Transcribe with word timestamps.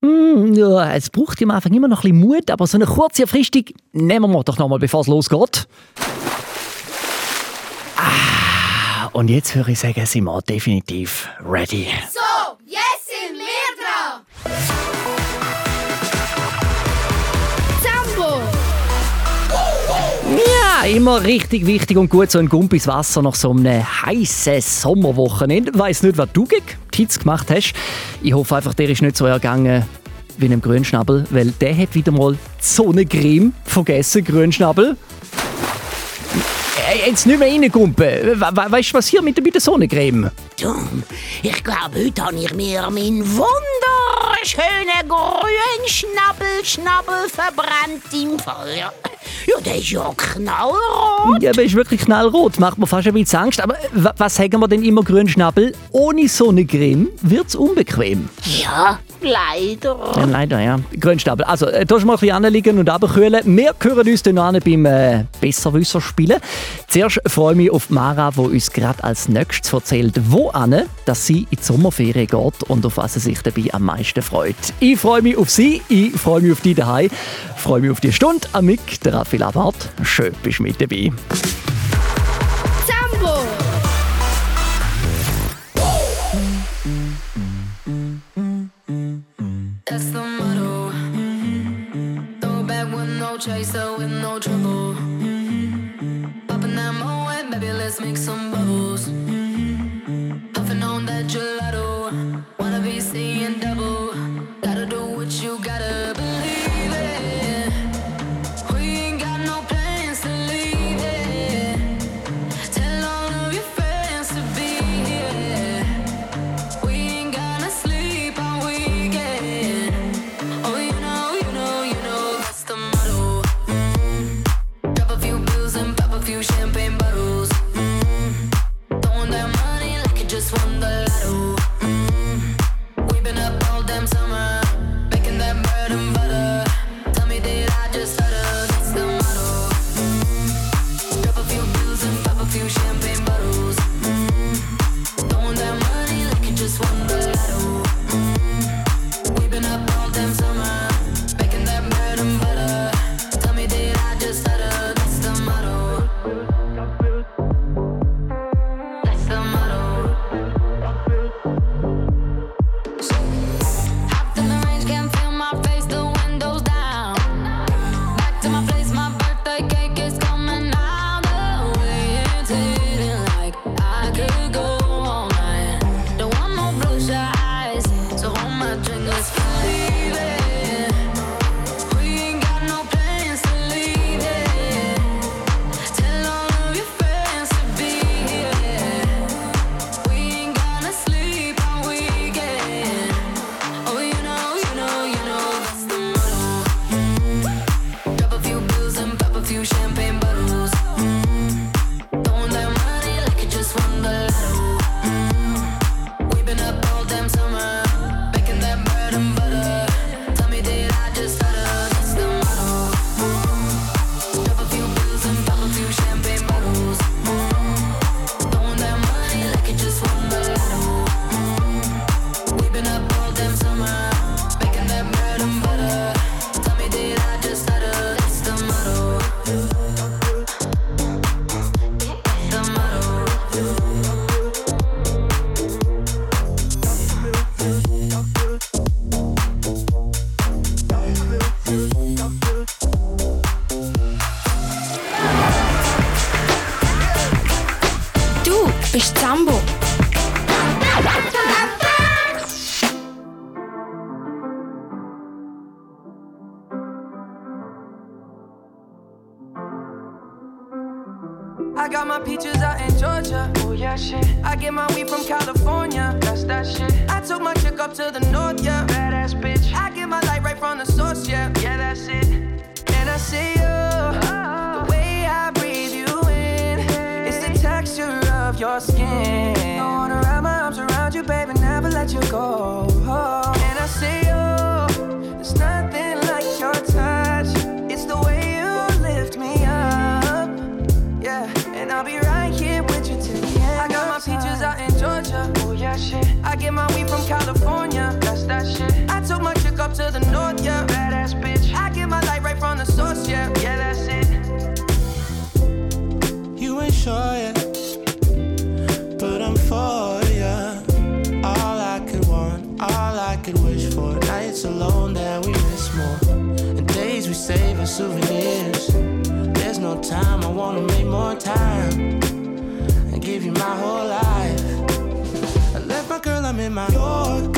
Mm, 0.00 0.54
ja, 0.54 0.94
es 0.94 1.10
braucht 1.10 1.42
am 1.42 1.50
Anfang 1.50 1.72
immer 1.72 1.88
noch 1.88 2.04
ein 2.04 2.12
bisschen 2.12 2.28
Mut, 2.28 2.50
aber 2.50 2.66
so 2.66 2.76
eine 2.76 2.86
kurze 2.86 3.22
Erfrischung 3.22 3.64
nehmen 3.92 4.30
wir 4.30 4.44
doch 4.44 4.58
noch 4.58 4.68
mal, 4.68 4.78
bevor 4.78 5.00
es 5.00 5.08
losgeht. 5.08 5.66
Ah, 7.96 9.08
und 9.12 9.28
jetzt 9.28 9.54
höre 9.54 9.68
ich 9.68 9.80
sagen, 9.80 10.06
sind 10.06 10.24
wir 10.24 10.40
definitiv 10.42 11.28
ready. 11.44 11.88
So, 12.12 12.58
jetzt 12.64 12.87
Ja, 20.80 20.88
immer 20.88 21.24
richtig 21.24 21.66
wichtig 21.66 21.96
und 21.96 22.08
gut, 22.08 22.30
so 22.30 22.38
ein 22.38 22.48
Gumpis 22.48 22.86
Wasser 22.86 23.20
nach 23.20 23.34
so 23.34 23.50
einem 23.50 23.82
heißen 23.84 24.60
Sommerwochenende. 24.60 25.72
Ich 25.74 25.78
weiss 25.78 26.02
nicht, 26.04 26.16
was 26.18 26.28
du 26.32 26.44
gegen 26.44 26.62
Hitze 26.94 27.18
gemacht 27.18 27.50
hast. 27.50 27.72
Ich 28.22 28.32
hoffe 28.32 28.56
einfach, 28.56 28.74
der 28.74 28.88
ist 28.88 29.02
nicht 29.02 29.16
so 29.16 29.26
ergangen 29.26 29.84
wie 30.36 30.46
einem 30.46 30.60
Grünschnabel, 30.60 31.26
weil 31.30 31.50
der 31.60 31.76
hat 31.76 31.94
wieder 31.94 32.12
mal 32.12 32.34
die 32.34 32.38
Sonnencreme 32.60 33.52
vergessen, 33.64 34.22
Grünschnabel. 34.22 34.96
Äh, 37.08 37.10
Jetzt 37.10 37.26
nicht 37.26 37.38
mehr 37.38 37.48
reingumpen. 37.50 38.06
We 38.06 38.40
we 38.40 38.70
weißt 38.72 38.90
du, 38.90 38.94
was 38.98 39.06
hier 39.08 39.22
mit, 39.22 39.36
der- 39.36 39.42
mit 39.44 39.54
der 39.54 39.60
Sonnencreme? 39.60 40.30
Dumm. 40.60 41.02
Ich 41.42 41.64
glaube, 41.64 42.04
heute 42.04 42.22
habe 42.24 42.36
ich 42.36 42.52
mir 42.54 42.82
meinen 42.90 43.24
wunderschönen 43.36 45.08
grünen 45.08 45.86
Schnabel, 45.86 46.64
Schnabel 46.64 47.28
verbrannt 47.28 48.02
im 48.12 48.38
Feuer. 48.38 48.92
Ja, 49.46 49.60
der 49.64 49.76
ist 49.76 49.90
ja 49.90 50.12
knallrot. 50.16 51.42
Ja, 51.42 51.50
aber 51.50 51.62
ist 51.62 51.74
wirklich 51.74 52.02
knallrot. 52.02 52.58
Macht 52.60 52.78
mir 52.78 52.86
fast 52.86 53.06
ein 53.08 53.14
bisschen 53.14 53.38
Angst. 53.38 53.60
Aber 53.60 53.76
wa- 53.92 54.14
was 54.16 54.34
sagen 54.36 54.60
wir 54.60 54.68
denn 54.68 54.82
immer, 54.82 55.02
Grünschnabel? 55.02 55.74
Ohne 55.92 56.28
Sonnencreme 56.28 57.08
wird's 57.22 57.54
unbequem. 57.54 58.28
Ja, 58.62 58.98
leider. 59.22 59.96
Ja, 60.16 60.24
leider, 60.24 60.60
ja. 60.60 60.80
Grünstapel. 60.98 61.44
Also, 61.44 61.66
äh, 61.66 61.84
da 61.84 61.98
mal 61.98 62.14
ein 62.14 62.18
bisschen 62.18 62.44
anliegen 62.44 62.78
und 62.78 62.88
abkühlen. 62.88 63.42
Wir 63.44 63.74
hören 63.80 64.08
uns 64.08 64.22
dann 64.22 64.38
an 64.38 64.58
beim 64.64 64.86
äh, 64.86 65.24
Besserwisser 65.40 66.00
spielen. 66.00 66.38
Zuerst 66.88 67.20
freue 67.26 67.52
ich 67.52 67.56
mich 67.56 67.70
auf 67.70 67.90
Mara, 67.90 68.30
die 68.30 68.40
uns 68.40 68.70
gerade 68.72 69.02
als 69.04 69.28
nächstes 69.28 69.72
erzählt, 69.72 70.18
wo 70.28 70.50
an, 70.50 70.82
dass 71.04 71.26
sie 71.26 71.46
in 71.50 71.58
die 71.58 71.62
Sommerferien 71.62 72.26
geht 72.26 72.62
und 72.68 72.86
auf 72.86 72.96
was 72.96 73.14
sie 73.14 73.20
sich 73.20 73.40
dabei 73.42 73.72
am 73.72 73.84
meisten 73.84 74.22
freut. 74.22 74.56
Ich 74.80 74.98
freue 74.98 75.22
mich 75.22 75.36
auf 75.36 75.50
sie, 75.50 75.82
ich 75.88 76.12
freue 76.12 76.40
mich 76.40 76.52
auf 76.52 76.60
die 76.60 76.74
daheim, 76.74 77.10
freue 77.56 77.80
mich 77.80 77.90
auf 77.90 78.00
die 78.00 78.12
Stunde. 78.12 78.46
Amik, 78.52 79.00
der 79.02 79.14
Raffi 79.14 79.36
Labart, 79.36 79.88
schön 80.02 80.32
bist 80.42 80.58
du 80.58 80.62
mit 80.64 80.80
dabei. 80.80 81.12
Chaser, 93.38 93.96
with 93.96 94.10
no 94.10 94.38
trouble. 94.40 94.94
Popping 96.48 96.74
that 96.74 96.92
moe, 96.94 97.50
baby, 97.50 97.72
let's 97.72 98.00
make 98.00 98.16
some 98.16 98.50
bubbles. 98.50 99.08
Give 323.28 323.44
you 323.44 323.52
my 323.52 323.76
whole 323.82 324.06
life. 324.06 324.60
I 325.74 325.78
left 325.80 326.08
my 326.08 326.18
girl, 326.18 326.46
I'm 326.46 326.58
in 326.60 326.72
my 326.72 326.88
Yorker. 326.88 327.57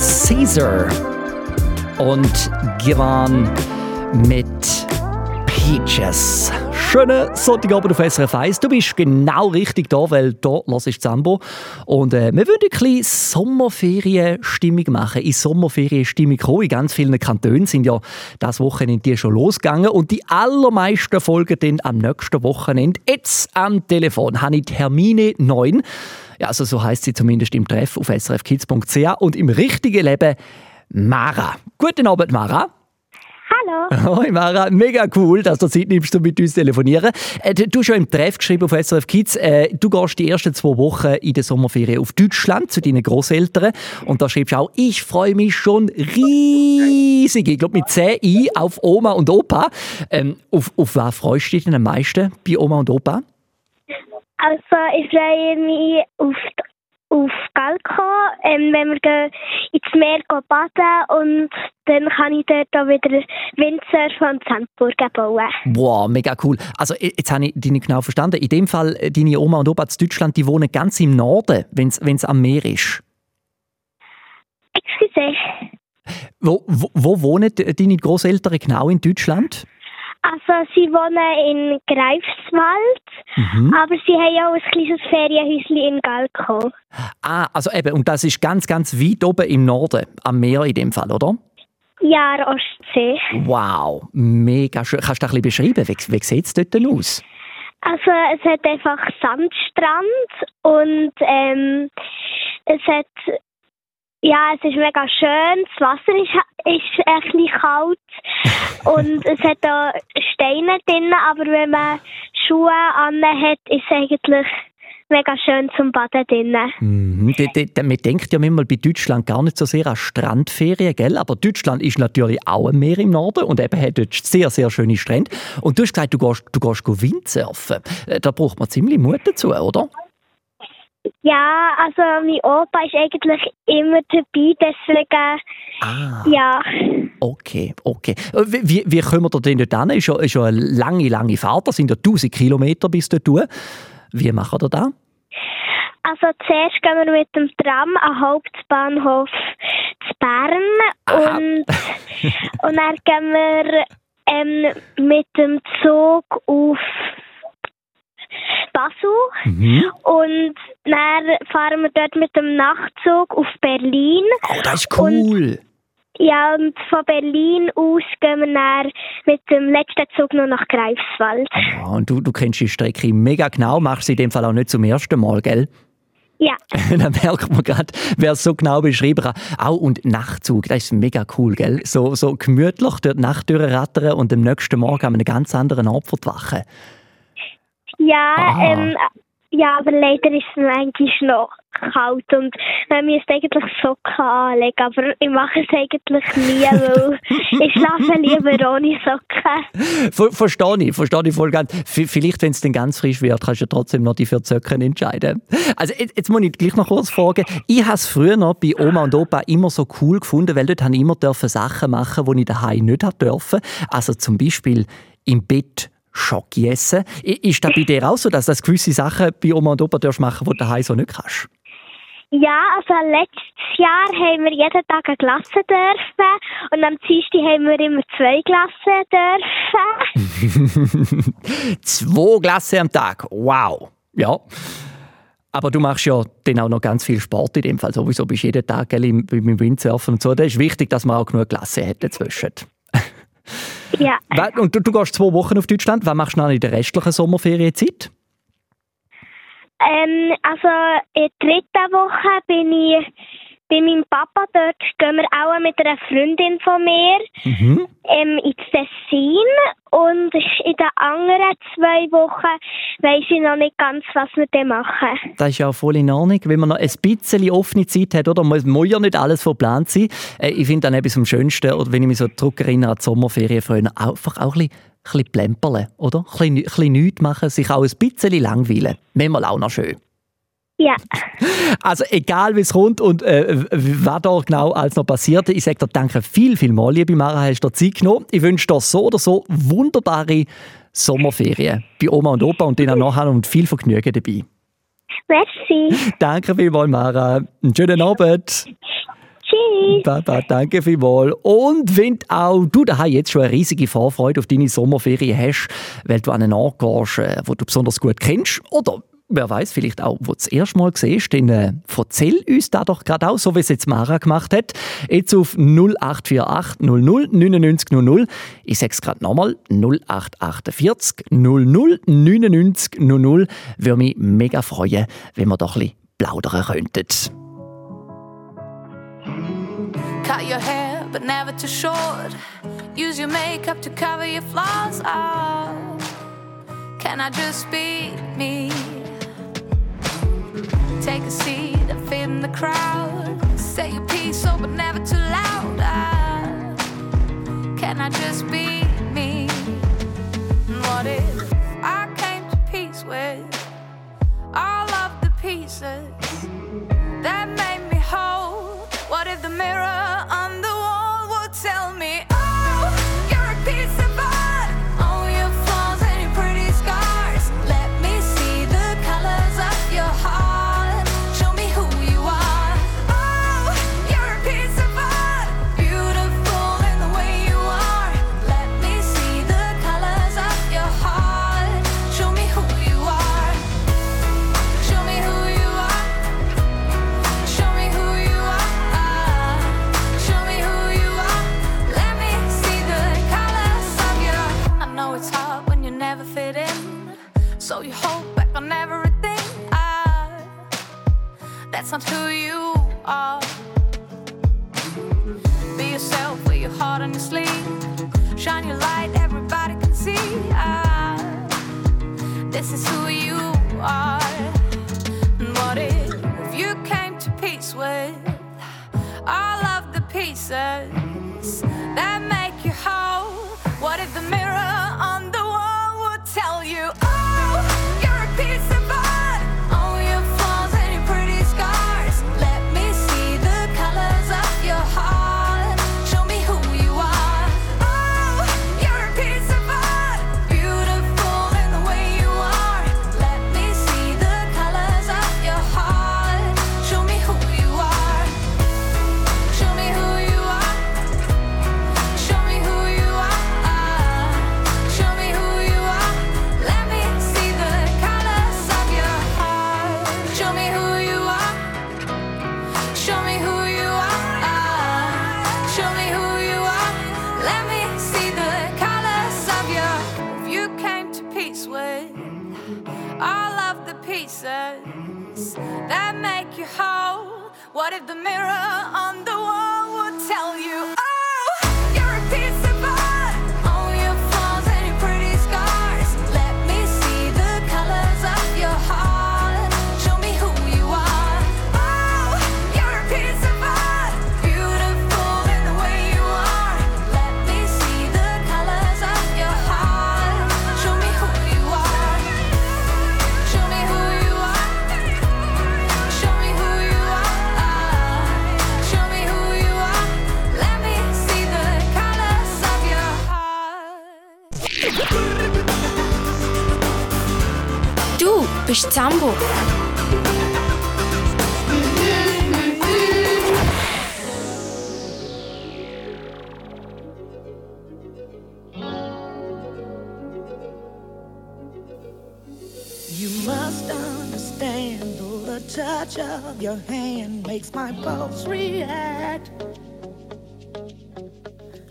Caesar 0.00 0.88
und 1.98 2.50
Giran 2.82 3.50
mit 4.26 4.46
Peaches. 5.44 6.50
Schönen 6.72 7.36
Sonntagabend 7.36 7.92
auf 7.92 7.98
SRF 7.98 8.34
1. 8.34 8.60
Du 8.60 8.70
bist 8.70 8.96
genau 8.96 9.48
richtig 9.48 9.90
da, 9.90 10.10
weil 10.10 10.32
da 10.32 10.62
hörst 10.66 10.86
du 10.86 10.98
Zambo. 10.98 11.40
Und 11.84 12.14
äh, 12.14 12.32
wir 12.32 12.46
würden 12.46 12.68
ein 12.72 12.78
bisschen 12.78 13.02
Sommerferienstimmung 13.02 14.84
machen, 14.88 15.20
in 15.20 15.32
Sommerferienstimmung 15.32 16.38
kommen. 16.38 16.62
In 16.62 16.68
ganz 16.70 16.94
vielen 16.94 17.18
Kantonen 17.18 17.66
sind 17.66 17.84
ja 17.84 18.00
das 18.38 18.58
Wochenende 18.58 19.02
die 19.02 19.18
schon 19.18 19.34
losgegangen. 19.34 19.90
Und 19.90 20.12
die 20.12 20.26
allermeisten 20.28 21.20
folgen 21.20 21.58
dann 21.60 21.76
am 21.82 21.98
nächsten 21.98 22.42
Wochenende. 22.42 22.98
Jetzt 23.06 23.50
am 23.52 23.86
Telefon 23.86 24.40
habe 24.40 24.56
ich 24.56 24.64
Hermine 24.72 25.34
9. 25.36 25.82
Ja, 26.40 26.48
also 26.48 26.64
so 26.64 26.82
heißt 26.82 27.04
sie 27.04 27.12
zumindest 27.12 27.54
im 27.54 27.68
Treff 27.68 27.98
auf 27.98 28.08
srfkids.ch 28.08 29.20
und 29.20 29.36
im 29.36 29.50
richtigen 29.50 30.06
Leben 30.06 30.36
Mara. 30.88 31.56
Guten 31.76 32.06
Abend, 32.06 32.32
Mara. 32.32 32.70
Hallo. 33.50 34.16
Hoi 34.16 34.30
Mara, 34.30 34.70
mega 34.70 35.06
cool, 35.16 35.42
dass 35.42 35.58
du 35.58 35.68
Zeit 35.68 35.88
nimmst, 35.88 36.14
um 36.16 36.22
mit 36.22 36.40
uns 36.40 36.54
telefonieren. 36.54 37.10
Äh, 37.42 37.52
du 37.52 37.80
hast 37.80 37.86
schon 37.86 37.96
im 37.96 38.10
Treff 38.10 38.38
geschrieben 38.38 38.64
auf 38.64 38.70
SRF 38.70 39.06
Kids, 39.06 39.36
äh, 39.36 39.68
du 39.74 39.90
gehst 39.90 40.18
die 40.18 40.30
ersten 40.30 40.54
zwei 40.54 40.78
Wochen 40.78 41.14
in 41.20 41.34
der 41.34 41.42
Sommerferien 41.42 41.98
auf 41.98 42.14
Deutschland 42.14 42.72
zu 42.72 42.80
deinen 42.80 43.02
Großeltern 43.02 43.72
und 44.06 44.22
da 44.22 44.28
schreibst 44.30 44.52
du 44.52 44.56
auch, 44.56 44.70
ich 44.76 45.02
freue 45.02 45.34
mich 45.34 45.54
schon 45.54 45.90
riesig, 45.90 47.48
ich 47.48 47.58
glaube 47.58 47.76
mit 47.76 47.88
10 47.90 48.18
I 48.22 48.48
auf 48.54 48.78
Oma 48.82 49.12
und 49.12 49.28
Opa. 49.28 49.68
Ähm, 50.08 50.36
auf, 50.50 50.72
auf 50.76 50.96
was 50.96 51.16
freust 51.16 51.52
du 51.52 51.56
dich 51.56 51.64
denn 51.64 51.74
am 51.74 51.82
meisten 51.82 52.32
bei 52.46 52.56
Oma 52.56 52.78
und 52.78 52.88
Opa? 52.88 53.22
Also 54.42 54.62
ich 54.96 55.10
freue 55.10 55.56
mich 55.56 56.02
auf, 56.16 56.34
auf 57.10 57.30
Galko, 57.54 58.02
ähm, 58.44 58.72
wenn 58.72 58.90
wir 58.90 59.00
gehen 59.00 59.30
ins 59.72 59.94
Meer 59.94 60.18
gehen 60.28 60.40
baden 60.48 61.04
und 61.08 61.50
dann 61.84 62.08
kann 62.08 62.32
ich 62.32 62.46
dort 62.46 62.68
auch 62.72 62.88
wieder 62.88 63.22
Windsurfen 63.56 64.28
und 64.28 64.42
Sandburgen 64.48 65.10
bauen. 65.12 65.50
Wow, 65.66 66.08
mega 66.08 66.34
cool. 66.42 66.56
Also 66.78 66.94
jetzt 66.98 67.30
habe 67.30 67.46
ich 67.46 67.52
dich 67.54 67.72
nicht 67.72 67.86
genau 67.86 68.00
verstanden. 68.00 68.40
In 68.40 68.48
dem 68.48 68.66
Fall, 68.66 68.96
äh, 68.98 69.10
deine 69.10 69.38
Oma 69.38 69.58
und 69.58 69.68
Opa 69.68 69.82
in 69.82 69.88
Deutschland, 70.00 70.36
die 70.36 70.46
wohnen 70.46 70.70
ganz 70.72 71.00
im 71.00 71.16
Norden, 71.16 71.66
wenn 71.72 71.88
es 71.88 72.24
am 72.24 72.40
Meer 72.40 72.64
ist. 72.64 73.02
Excuse. 74.72 75.34
Wo, 76.40 76.64
wo, 76.66 76.90
wo 76.94 77.20
wohnen 77.20 77.50
deine 77.54 77.96
Großeltern 77.96 78.58
genau 78.58 78.88
in 78.88 79.00
Deutschland? 79.00 79.66
Also 80.22 80.68
sie 80.74 80.88
wohnen 80.92 81.16
in 81.50 81.78
Greifswald, 81.86 83.02
Mhm. 83.36 83.72
aber 83.74 83.94
sie 84.06 84.12
haben 84.12 84.36
auch 84.46 84.54
ein 84.54 84.70
kleines 84.70 85.00
Ferienhäuschen 85.08 85.76
in 85.76 86.00
Galko. 86.02 86.70
Ah, 87.22 87.46
also 87.54 87.70
eben, 87.72 87.92
und 87.94 88.06
das 88.06 88.24
ist 88.24 88.40
ganz, 88.42 88.66
ganz 88.66 88.94
weit 89.00 89.24
oben 89.24 89.46
im 89.48 89.64
Norden, 89.64 90.04
am 90.24 90.38
Meer 90.40 90.64
in 90.64 90.74
dem 90.74 90.92
Fall, 90.92 91.10
oder? 91.10 91.34
Ja, 92.02 92.34
an 92.34 92.56
Ostsee. 92.56 93.18
Wow, 93.44 94.02
mega 94.12 94.84
schön. 94.84 95.00
Kannst 95.00 95.22
du 95.22 95.26
das 95.26 95.34
ein 95.34 95.42
bisschen 95.42 95.72
beschreiben? 95.74 95.88
Wie, 95.88 96.12
wie 96.12 96.22
sieht 96.24 96.44
es 96.46 96.54
dort 96.54 96.74
denn 96.74 96.86
aus? 96.86 97.22
Also 97.82 98.10
es 98.34 98.40
hat 98.44 98.64
einfach 98.66 98.98
Sandstrand 99.22 100.04
und 100.62 101.12
ähm, 101.20 101.88
es 102.66 102.80
hat 102.86 103.06
ja, 104.22 104.52
es 104.54 104.64
ist 104.64 104.76
mega 104.76 105.06
schön. 105.08 105.64
Das 105.64 105.80
Wasser 105.80 106.16
ist, 106.16 106.30
ist 106.66 107.06
ein 107.06 107.20
bisschen 107.22 107.60
kalt 107.60 107.98
und 108.84 109.26
es 109.26 109.40
hat 109.40 109.58
da 109.62 109.92
Steine 110.32 110.78
drin, 110.86 111.12
aber 111.30 111.44
wenn 111.50 111.70
man 111.70 112.00
Schuhe 112.46 112.70
an 112.70 113.22
hat, 113.24 113.58
ist 113.68 113.82
es 113.88 113.90
eigentlich 113.90 114.46
mega 115.08 115.36
schön 115.44 115.70
zum 115.76 115.90
Baden 115.90 116.24
drin. 116.28 116.56
Mhm. 116.80 117.34
Man 117.82 117.96
denkt 117.96 118.32
ja 118.32 118.38
manchmal 118.38 118.64
bei 118.64 118.76
Deutschland 118.76 119.26
gar 119.26 119.42
nicht 119.42 119.56
so 119.56 119.64
sehr 119.64 119.86
an 119.86 119.96
Strandferien, 119.96 120.94
gell? 120.94 121.18
Aber 121.18 121.34
Deutschland 121.34 121.82
ist 121.82 121.98
natürlich 121.98 122.38
auch 122.46 122.68
ein 122.68 122.78
Meer 122.78 122.98
im 122.98 123.10
Norden 123.10 123.44
und 123.44 123.58
eben 123.58 123.80
hat 123.80 123.98
dort 123.98 124.14
sehr, 124.14 124.50
sehr 124.50 124.70
schöne 124.70 124.96
Strände. 124.96 125.30
Und 125.62 125.78
du 125.78 125.82
hast 125.82 125.94
gesagt, 125.94 126.14
du 126.14 126.18
gehst, 126.18 126.44
du 126.52 126.60
gehst 126.60 127.02
Windsurfen. 127.02 127.78
Äh, 128.06 128.20
Da 128.20 128.30
braucht 128.30 128.58
man 128.60 128.68
ziemlich 128.68 128.98
Mut 128.98 129.20
dazu, 129.24 129.52
oder? 129.52 129.88
Ja, 131.22 131.70
also 131.78 132.02
mein 132.26 132.40
Opa 132.42 132.80
ist 132.84 132.94
eigentlich 132.94 133.40
immer 133.66 134.00
dabei, 134.10 134.54
deswegen 134.60 135.40
Ah. 135.82 136.22
ja. 136.26 136.60
Okay, 137.20 137.74
okay. 137.84 138.14
Äh, 138.34 138.44
Wie, 138.46 138.82
wie- 138.86 139.00
kommen 139.00 139.22
wir 139.32 139.40
denn 139.40 139.58
dort 139.58 139.74
hin? 139.90 139.96
Ist 139.98 140.06
ja, 140.08 140.18
ist 140.20 140.34
ja 140.34 140.44
eine 140.44 140.58
lange, 140.60 141.08
lange 141.08 141.36
Fahrt. 141.36 141.68
Das 141.68 141.76
sind 141.76 141.90
ja 141.90 141.96
1000 141.96 142.32
Kilometer 142.32 142.88
bis 142.88 143.08
dorthin. 143.08 143.46
Wie 144.12 144.32
machen 144.32 144.58
wir 144.60 144.68
das? 144.68 144.88
Also 146.02 146.26
zuerst 146.46 146.80
gehen 146.82 146.96
wir 147.04 147.12
mit 147.12 147.28
dem 147.36 147.50
Tram 147.62 147.96
am 147.98 148.20
Hauptbahnhof 148.20 149.28
zu 150.08 150.14
Bern 150.18 150.62
Aha. 151.06 151.36
und, 151.36 151.64
und 152.62 152.76
dann 152.76 152.96
gehen 153.04 153.32
wir 153.32 153.84
ähm, 154.26 155.06
mit 155.06 155.26
dem 155.36 155.60
Zug 155.82 156.24
auf 156.46 156.78
Basel 158.72 159.10
Mhm. 159.44 159.84
und 160.04 160.54
dann 160.84 161.24
fahren 161.50 161.82
wir 161.82 161.90
dort 161.94 162.14
mit 162.16 162.34
dem 162.36 162.56
Nachtzug 162.56 163.36
auf 163.36 163.46
Berlin. 163.60 164.24
Oh, 164.48 164.60
das 164.62 164.82
ist 164.82 164.98
cool. 164.98 165.58
Ja, 166.18 166.54
und 166.54 166.74
von 166.90 167.02
Berlin 167.06 167.70
aus 167.76 168.02
gehen 168.20 168.40
wir 168.40 168.52
dann 168.52 168.90
mit 169.24 169.40
dem 169.50 169.70
letzten 169.70 170.04
Zug 170.16 170.34
noch 170.34 170.46
nach 170.46 170.66
Greifswald. 170.68 171.48
Ja, 171.76 171.86
und 171.86 172.10
du, 172.10 172.20
du 172.20 172.30
kennst 172.32 172.60
die 172.60 172.68
Strecke 172.68 173.12
mega 173.14 173.48
genau, 173.48 173.80
machst 173.80 174.06
sie 174.06 174.12
in 174.12 174.16
dem 174.18 174.30
Fall 174.30 174.44
auch 174.44 174.52
nicht 174.52 174.68
zum 174.68 174.84
ersten 174.84 175.18
Mal, 175.18 175.40
gell? 175.40 175.68
Ja, 176.38 176.56
Dann 176.90 177.12
merkt 177.22 177.50
man 177.50 177.62
gerade, 177.62 177.92
wer 178.16 178.32
es 178.32 178.42
so 178.42 178.54
genau 178.54 178.80
beschrieben 178.80 179.24
hat. 179.24 179.36
Auch 179.58 179.76
und 179.76 180.04
Nachtzug, 180.04 180.64
das 180.68 180.84
ist 180.84 180.92
mega 180.92 181.24
cool, 181.38 181.54
gell? 181.54 181.80
So, 181.84 182.14
so 182.14 182.34
gemütlich 182.36 182.94
durch 183.00 183.14
die 183.14 183.20
Nacht 183.20 183.48
durchrattern 183.50 184.12
und 184.12 184.32
am 184.32 184.40
nächsten 184.40 184.80
Morgen 184.80 185.06
an 185.06 185.14
einem 185.14 185.24
ganz 185.24 185.54
anderen 185.54 185.86
Ort 185.86 186.06
verwachen. 186.06 186.62
Ja, 188.00 188.34
Ah. 188.36 188.72
ähm, 188.72 188.96
ja, 189.52 189.78
aber 189.80 189.90
leider 189.90 190.30
ist 190.30 190.44
es 190.54 190.62
manchmal 190.62 191.10
noch 191.22 191.50
kalt 191.72 192.32
und 192.32 192.54
man 192.88 193.04
müsste 193.04 193.32
eigentlich 193.34 193.64
Socken 193.82 194.24
anlegen, 194.24 194.76
aber 194.78 195.10
ich 195.18 195.28
mache 195.28 195.60
es 195.60 195.66
eigentlich 195.76 196.24
nie, 196.36 196.62
weil 196.62 197.18
ich 197.28 197.72
schlafe 197.72 198.20
lieber 198.20 198.70
ohne 198.74 198.96
Socken. 199.04 200.12
Ver 200.12 200.30
verstehe 200.30 200.76
ich, 200.88 200.94
verstehe 200.94 201.22
ich 201.24 201.34
voll 201.34 201.50
ganz. 201.50 201.72
V 201.84 202.02
vielleicht, 202.06 202.42
wenn 202.42 202.52
es 202.52 202.60
dann 202.60 202.72
ganz 202.72 203.00
frisch 203.00 203.22
wird, 203.22 203.40
kannst 203.40 203.60
du 203.60 203.66
trotzdem 203.66 204.04
noch 204.04 204.14
die 204.14 204.26
vier 204.26 204.40
Zöcken 204.42 204.82
entscheiden. 204.82 205.42
Also 205.76 205.94
jetzt, 205.98 206.16
jetzt 206.16 206.30
muss 206.30 206.42
ich 206.42 206.52
gleich 206.52 206.76
noch 206.76 206.86
kurz 206.86 207.10
fragen. 207.10 207.44
Ich 207.66 207.82
habe 207.84 207.94
es 207.94 208.06
früher 208.06 208.36
noch 208.36 208.54
bei 208.54 208.72
Oma 208.78 209.02
und 209.04 209.14
Opa 209.16 209.40
immer 209.48 209.70
so 209.70 209.84
cool 210.00 210.20
gefunden, 210.20 210.54
weil 210.54 210.66
dort 210.66 210.82
habe 210.82 210.94
ich 210.94 211.00
immer 211.00 211.16
dürfen 211.16 211.48
Sachen 211.48 211.90
machen, 211.90 212.24
die 212.24 212.40
ich 212.40 212.46
daheim 212.46 212.84
nicht 212.84 213.02
dürfen. 213.20 213.60
Also 213.90 214.14
zum 214.14 214.38
Beispiel 214.38 214.86
im 215.24 215.44
Bett 215.44 215.90
Schoki 216.12 216.68
essen. 216.68 217.04
Ist 217.22 217.64
das 217.64 217.72
bei 217.74 217.82
dir 217.82 218.08
auch 218.08 218.16
so, 218.16 218.28
dass 218.28 218.46
das 218.46 218.62
gewisse 218.62 218.92
Sachen 218.92 219.30
bei 219.42 219.52
Oma 219.52 219.72
und 219.72 219.82
Opa 219.82 219.98
machen, 220.18 220.44
die 220.44 220.50
du 220.50 220.56
daheim 220.56 220.82
so 220.82 220.94
nicht 220.94 221.14
kannst? 221.14 221.48
Ja, 222.32 222.76
also 222.76 222.94
letztes 223.10 223.76
Jahr 223.76 224.06
haben 224.06 224.44
wir 224.44 224.52
jeden 224.52 224.86
Tag 224.86 225.08
eine 225.08 225.16
Klasse 225.16 225.64
dürfen 225.68 226.38
und 226.70 226.84
am 226.84 226.96
Dienstag 227.08 227.40
haben 227.40 227.64
wir 227.64 227.80
immer 227.80 228.02
zwei 228.16 228.40
Klassen 228.46 229.02
dürfen. 231.10 231.34
Zwei 231.82 232.38
Glasse 232.40 232.80
am 232.80 232.88
Tag. 232.88 233.26
Wow. 233.30 233.90
Ja. 234.14 234.38
Aber 235.50 235.72
du 235.72 235.80
machst 235.80 236.06
ja 236.06 236.22
dann 236.44 236.60
auch 236.60 236.68
noch 236.68 236.80
ganz 236.80 237.04
viel 237.04 237.18
Sport 237.18 237.56
in 237.56 237.62
dem 237.62 237.78
Fall. 237.80 237.92
Sowieso 237.92 238.24
bist 238.24 238.44
du 238.44 238.46
jeden 238.46 238.64
Tag 238.64 238.90
gell, 238.90 239.04
im, 239.06 239.26
im 239.32 239.58
Windsurfen 239.58 240.14
und 240.14 240.22
so. 240.22 240.32
Da 240.32 240.44
ist 240.44 240.56
wichtig, 240.56 240.88
dass 240.90 241.04
man 241.04 241.16
auch 241.16 241.26
genug 241.26 241.48
Klasse 241.48 241.84
hat 241.84 242.04
dazwischen. 242.04 242.52
Ja, 243.98 244.18
Und 244.56 244.74
du, 244.74 244.80
du 244.80 244.92
gehst 244.92 245.14
zwei 245.14 245.32
Wochen 245.32 245.58
auf 245.58 245.66
Deutschland. 245.66 246.06
Was 246.06 246.14
machst 246.14 246.36
du 246.36 246.40
dann 246.40 246.50
in 246.50 246.60
der 246.60 246.72
restlichen 246.72 247.12
Sommerferienzeit? 247.12 248.10
ähm, 249.80 250.36
also 250.42 250.68
in 251.14 251.28
der 251.40 251.48
dritten 251.48 251.92
Woche 251.92 252.40
bin 252.46 252.72
ich 252.72 253.06
bei 253.70 253.80
meinem 253.80 254.04
Papa. 254.10 254.44
Dort 254.52 254.76
gehen 254.98 255.16
wir 255.16 255.24
auch 255.32 255.58
mit 255.60 255.74
einer 255.78 255.96
Freundin 256.08 256.58
von 256.62 256.84
mir 256.84 257.18
Mhm. 257.44 257.86
ähm, 258.04 258.38
ins 258.44 258.56
Tessin 258.70 259.36
und 259.92 260.34
in 260.34 260.74
den 260.76 260.88
anderen 260.96 261.54
zwei 261.74 262.06
Wochen 262.12 262.58
weiss 263.02 263.24
ich 263.28 263.40
noch 263.40 263.56
nicht 263.56 263.76
ganz, 263.78 264.04
was 264.14 264.28
wir 264.34 264.46
dann 264.52 264.68
machen. 264.68 265.34
Das 265.38 265.50
ist 265.50 265.58
ja 265.58 265.68
auch 265.68 265.74
voll 265.74 265.96
in 265.96 266.10
Ordnung, 266.10 266.40
wenn 266.44 266.60
man 266.60 266.68
noch 266.70 266.76
ein 266.76 266.90
bisschen 267.00 267.50
offene 267.50 267.86
Zeit 267.86 268.14
hat, 268.14 268.28
oder? 268.28 268.44
Muss, 268.44 268.64
muss 268.64 268.88
ja 268.90 268.98
nicht 268.98 269.16
alles 269.16 269.42
verplant 269.42 269.88
sein. 269.88 270.08
Äh, 270.38 270.50
ich 270.50 270.66
finde 270.66 270.86
dann 270.88 270.94
etwas 270.94 271.16
am 271.16 271.24
schönsten, 271.26 271.72
oder 271.72 271.90
wenn 271.92 272.02
ich 272.02 272.08
mich 272.08 272.18
so 272.18 272.28
zurückerinnere 272.28 272.90
an 272.92 272.96
die 272.98 273.02
Sommerferien 273.04 273.62
früher, 273.62 273.90
einfach 273.96 274.36
auch 274.38 274.54
ein 274.56 274.68
bisschen, 274.68 274.70
ein 274.70 275.02
bisschen 275.12 275.32
plemperle, 275.32 275.88
oder? 275.96 276.18
Ein 276.18 276.24
bisschen, 276.24 276.56
ein 276.56 276.62
bisschen 276.64 276.92
nichts 276.92 277.22
machen, 277.22 277.48
sich 277.50 277.70
auch 277.70 277.82
ein 277.82 277.90
bisschen 277.98 278.42
langweilen. 278.42 278.96
Manchmal 279.14 279.44
auch 279.44 279.58
noch 279.58 279.70
schön. 279.70 279.96
Ja, 280.82 280.96
Also 281.82 282.04
egal 282.08 282.56
wie 282.56 282.60
es 282.60 282.72
kommt 282.72 283.02
und 283.02 283.22
äh, 283.22 283.64
was 283.70 284.22
da 284.22 284.40
genau 284.46 284.70
alles 284.72 284.96
noch 284.96 285.04
passiert, 285.04 285.50
ich 285.50 285.62
sage 285.62 285.76
dir 285.76 285.88
danke 285.92 286.22
viel, 286.22 286.56
viel 286.56 286.72
mal, 286.72 286.94
liebe 286.94 287.14
Mara, 287.14 287.42
hast 287.42 287.60
du 287.60 287.68
dir 287.68 287.74
Zeit 287.74 287.96
genommen. 287.96 288.24
Ich 288.30 288.40
wünsche 288.40 288.66
dir 288.66 288.80
so 288.80 289.04
oder 289.04 289.18
so 289.18 289.44
wunderbare 289.48 290.44
Sommerferien 290.92 291.84
bei 292.00 292.08
Oma 292.08 292.30
und 292.30 292.42
Opa 292.42 292.64
und 292.64 292.78
denen 292.78 292.98
nachher 292.98 293.28
und 293.28 293.46
viel 293.46 293.66
Vergnügen 293.66 294.10
dabei. 294.10 294.42
merci. 295.28 295.94
Danke 296.18 296.54
vielmals, 296.54 296.88
Mara. 296.90 297.40
Einen 297.62 297.76
schönen 297.76 298.00
Abend. 298.00 298.64
Tschüss. 299.50 300.02
Baba, 300.02 300.40
danke 300.48 300.80
vielmals. 300.80 301.34
Und 301.42 301.94
wenn 301.94 302.18
auch 302.28 302.64
du 302.64 302.86
daheim 302.86 303.12
jetzt 303.12 303.32
schon 303.32 303.42
eine 303.42 303.52
riesige 303.52 303.86
Vorfreude 303.86 304.40
auf 304.40 304.46
deine 304.46 304.68
Sommerferien 304.68 305.36
hast, 305.36 305.68
weil 306.06 306.20
du 306.20 306.30
an 306.30 306.42
einen 306.42 306.54
Ort 306.54 306.78
gehst, 306.78 307.18
äh, 307.18 307.42
wo 307.44 307.54
du 307.54 307.66
besonders 307.66 308.00
gut 308.00 308.18
kennst, 308.18 308.62
oder 308.70 309.02
wer 309.30 309.48
weiß 309.48 309.72
vielleicht 309.72 310.02
auch, 310.02 310.18
wo 310.20 310.32
du 310.32 310.38
das 310.38 310.48
erste 310.48 310.78
Mal 310.78 310.92
siehst, 310.94 311.32
dann 311.32 311.48
äh, 311.48 311.72
erzähl 311.96 312.42
uns 312.48 312.70
da 312.70 312.84
doch 312.84 313.04
gerade 313.04 313.30
auch, 313.30 313.38
so 313.38 313.54
wie 313.54 313.60
es 313.60 313.68
jetzt 313.68 313.86
Mara 313.86 314.18
gemacht 314.18 314.52
hat. 314.52 314.72
Jetzt 315.08 315.34
auf 315.34 315.56
0848 315.56 316.80
00 316.80 317.28
99 317.30 317.90
00. 317.90 318.26
Ich 318.64 318.78
sage 318.78 318.92
es 318.92 319.00
gerade 319.00 319.22
nochmal, 319.22 319.56
0848 319.70 321.26
00 321.30 322.00
99 322.06 323.00
00. 323.00 323.46
Würde 323.78 323.96
mich 323.96 324.16
mega 324.18 324.62
freuen, 324.62 325.06
wenn 325.34 325.48
wir 325.48 325.56
doch 325.56 325.76
ein 325.76 325.80
bisschen 325.80 325.96
plaudern 326.18 326.64
könnten. 326.64 327.06
Cut 330.24 330.42
your 330.42 330.60
hair, 330.60 331.06
but 331.12 331.24
never 331.24 331.52
too 331.56 331.66
short. 331.66 332.34
Use 332.94 333.18
your 333.18 333.28
makeup 333.28 333.80
to 333.82 333.90
cover 333.90 334.24
your 334.24 334.42
flaws. 334.42 335.00
Ah, 335.04 335.72
can 336.98 337.20
I 337.20 337.30
just 337.30 337.70
be 337.70 338.12
me? 338.36 338.70
Take 341.02 341.22
a 341.22 341.30
seat 341.30 341.76
and 341.88 342.08
fit 342.08 342.22
in 342.22 342.40
the 342.40 342.48
crowd. 342.48 343.38
Say 343.56 343.92
your 343.92 344.06
piece, 344.06 344.44
oh, 344.46 344.56
but 344.60 344.70
never 344.70 344.98
too 344.98 345.16
loud. 345.16 345.78
Ah, 345.80 346.74
can 347.78 348.00
I 348.00 348.10
just 348.10 348.46
be 348.50 348.84
me? 349.12 349.48
What 350.84 351.06
if 351.06 351.52
I 351.82 352.12
came 352.16 352.48
to 352.50 352.56
peace 352.70 353.04
with 353.04 353.44
all 354.54 354.90
of 354.90 355.12
the 355.20 355.32
pieces? 355.40 356.08
that 357.22 357.59
that's 401.90 402.06
not 402.06 402.16
who 402.16 402.28
you 402.28 402.74
are. 403.04 403.40
Be 405.76 405.90
yourself, 405.90 406.44
wear 406.46 406.56
your 406.56 406.70
heart 406.70 407.02
on 407.02 407.12
your 407.12 407.20
sleeve. 407.20 407.48
Shine 408.38 408.66
your 408.68 408.76
light, 408.76 409.10
everybody 409.16 409.74
can 409.74 409.92
see. 409.94 410.14
Ah, 410.52 411.16
this 412.50 412.72
is 412.72 412.86
who 412.88 413.08
you 413.08 413.36
are. 413.80 414.20
And 415.40 415.56
What 415.58 415.78
if 415.78 416.54
you 416.54 416.76
came 416.84 417.18
to 417.18 417.30
peace 417.40 417.74
with 417.74 418.14
all 419.26 419.64
of 419.64 419.92
the 419.92 420.02
pieces 420.12 420.99
You 518.82 518.88
must 533.44 533.90
understand 533.90 535.02
the 535.44 535.60
touch 535.68 536.18
of 536.18 536.62
your 536.62 536.76
hand 536.76 537.46
makes 537.46 537.74
my 537.74 537.92
pulse 537.92 538.46
react 538.46 539.50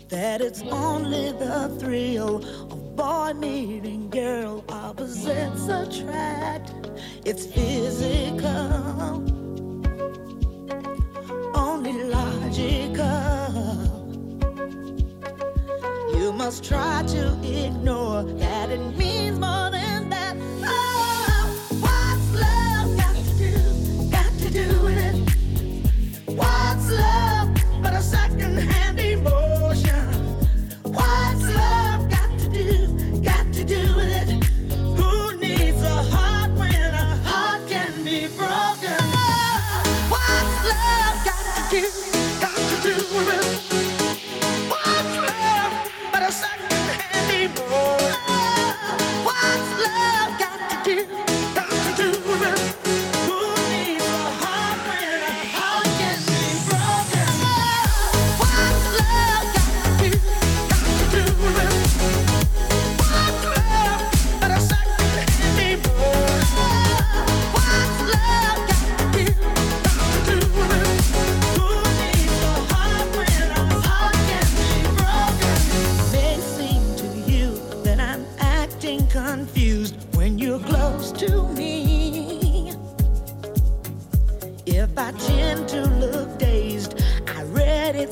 that 0.08 0.40
it's 0.40 0.62
only 0.62 1.30
the 1.30 1.68
thrill 1.78 2.44
of 2.44 2.96
boy 2.96 3.32
meeting 3.34 4.10
girl 4.10 4.64
cause 5.10 5.26
it's 5.26 5.98
trap. 6.00 6.70
it's 7.24 7.46
physical, 7.46 9.24
only 11.54 12.04
logical. 12.04 13.06
You 16.14 16.32
must 16.32 16.62
try 16.64 17.02
to 17.08 17.38
ignore 17.42 18.22
that 18.22 18.70
it 18.70 18.96
means 18.96 19.38
more. 19.38 19.69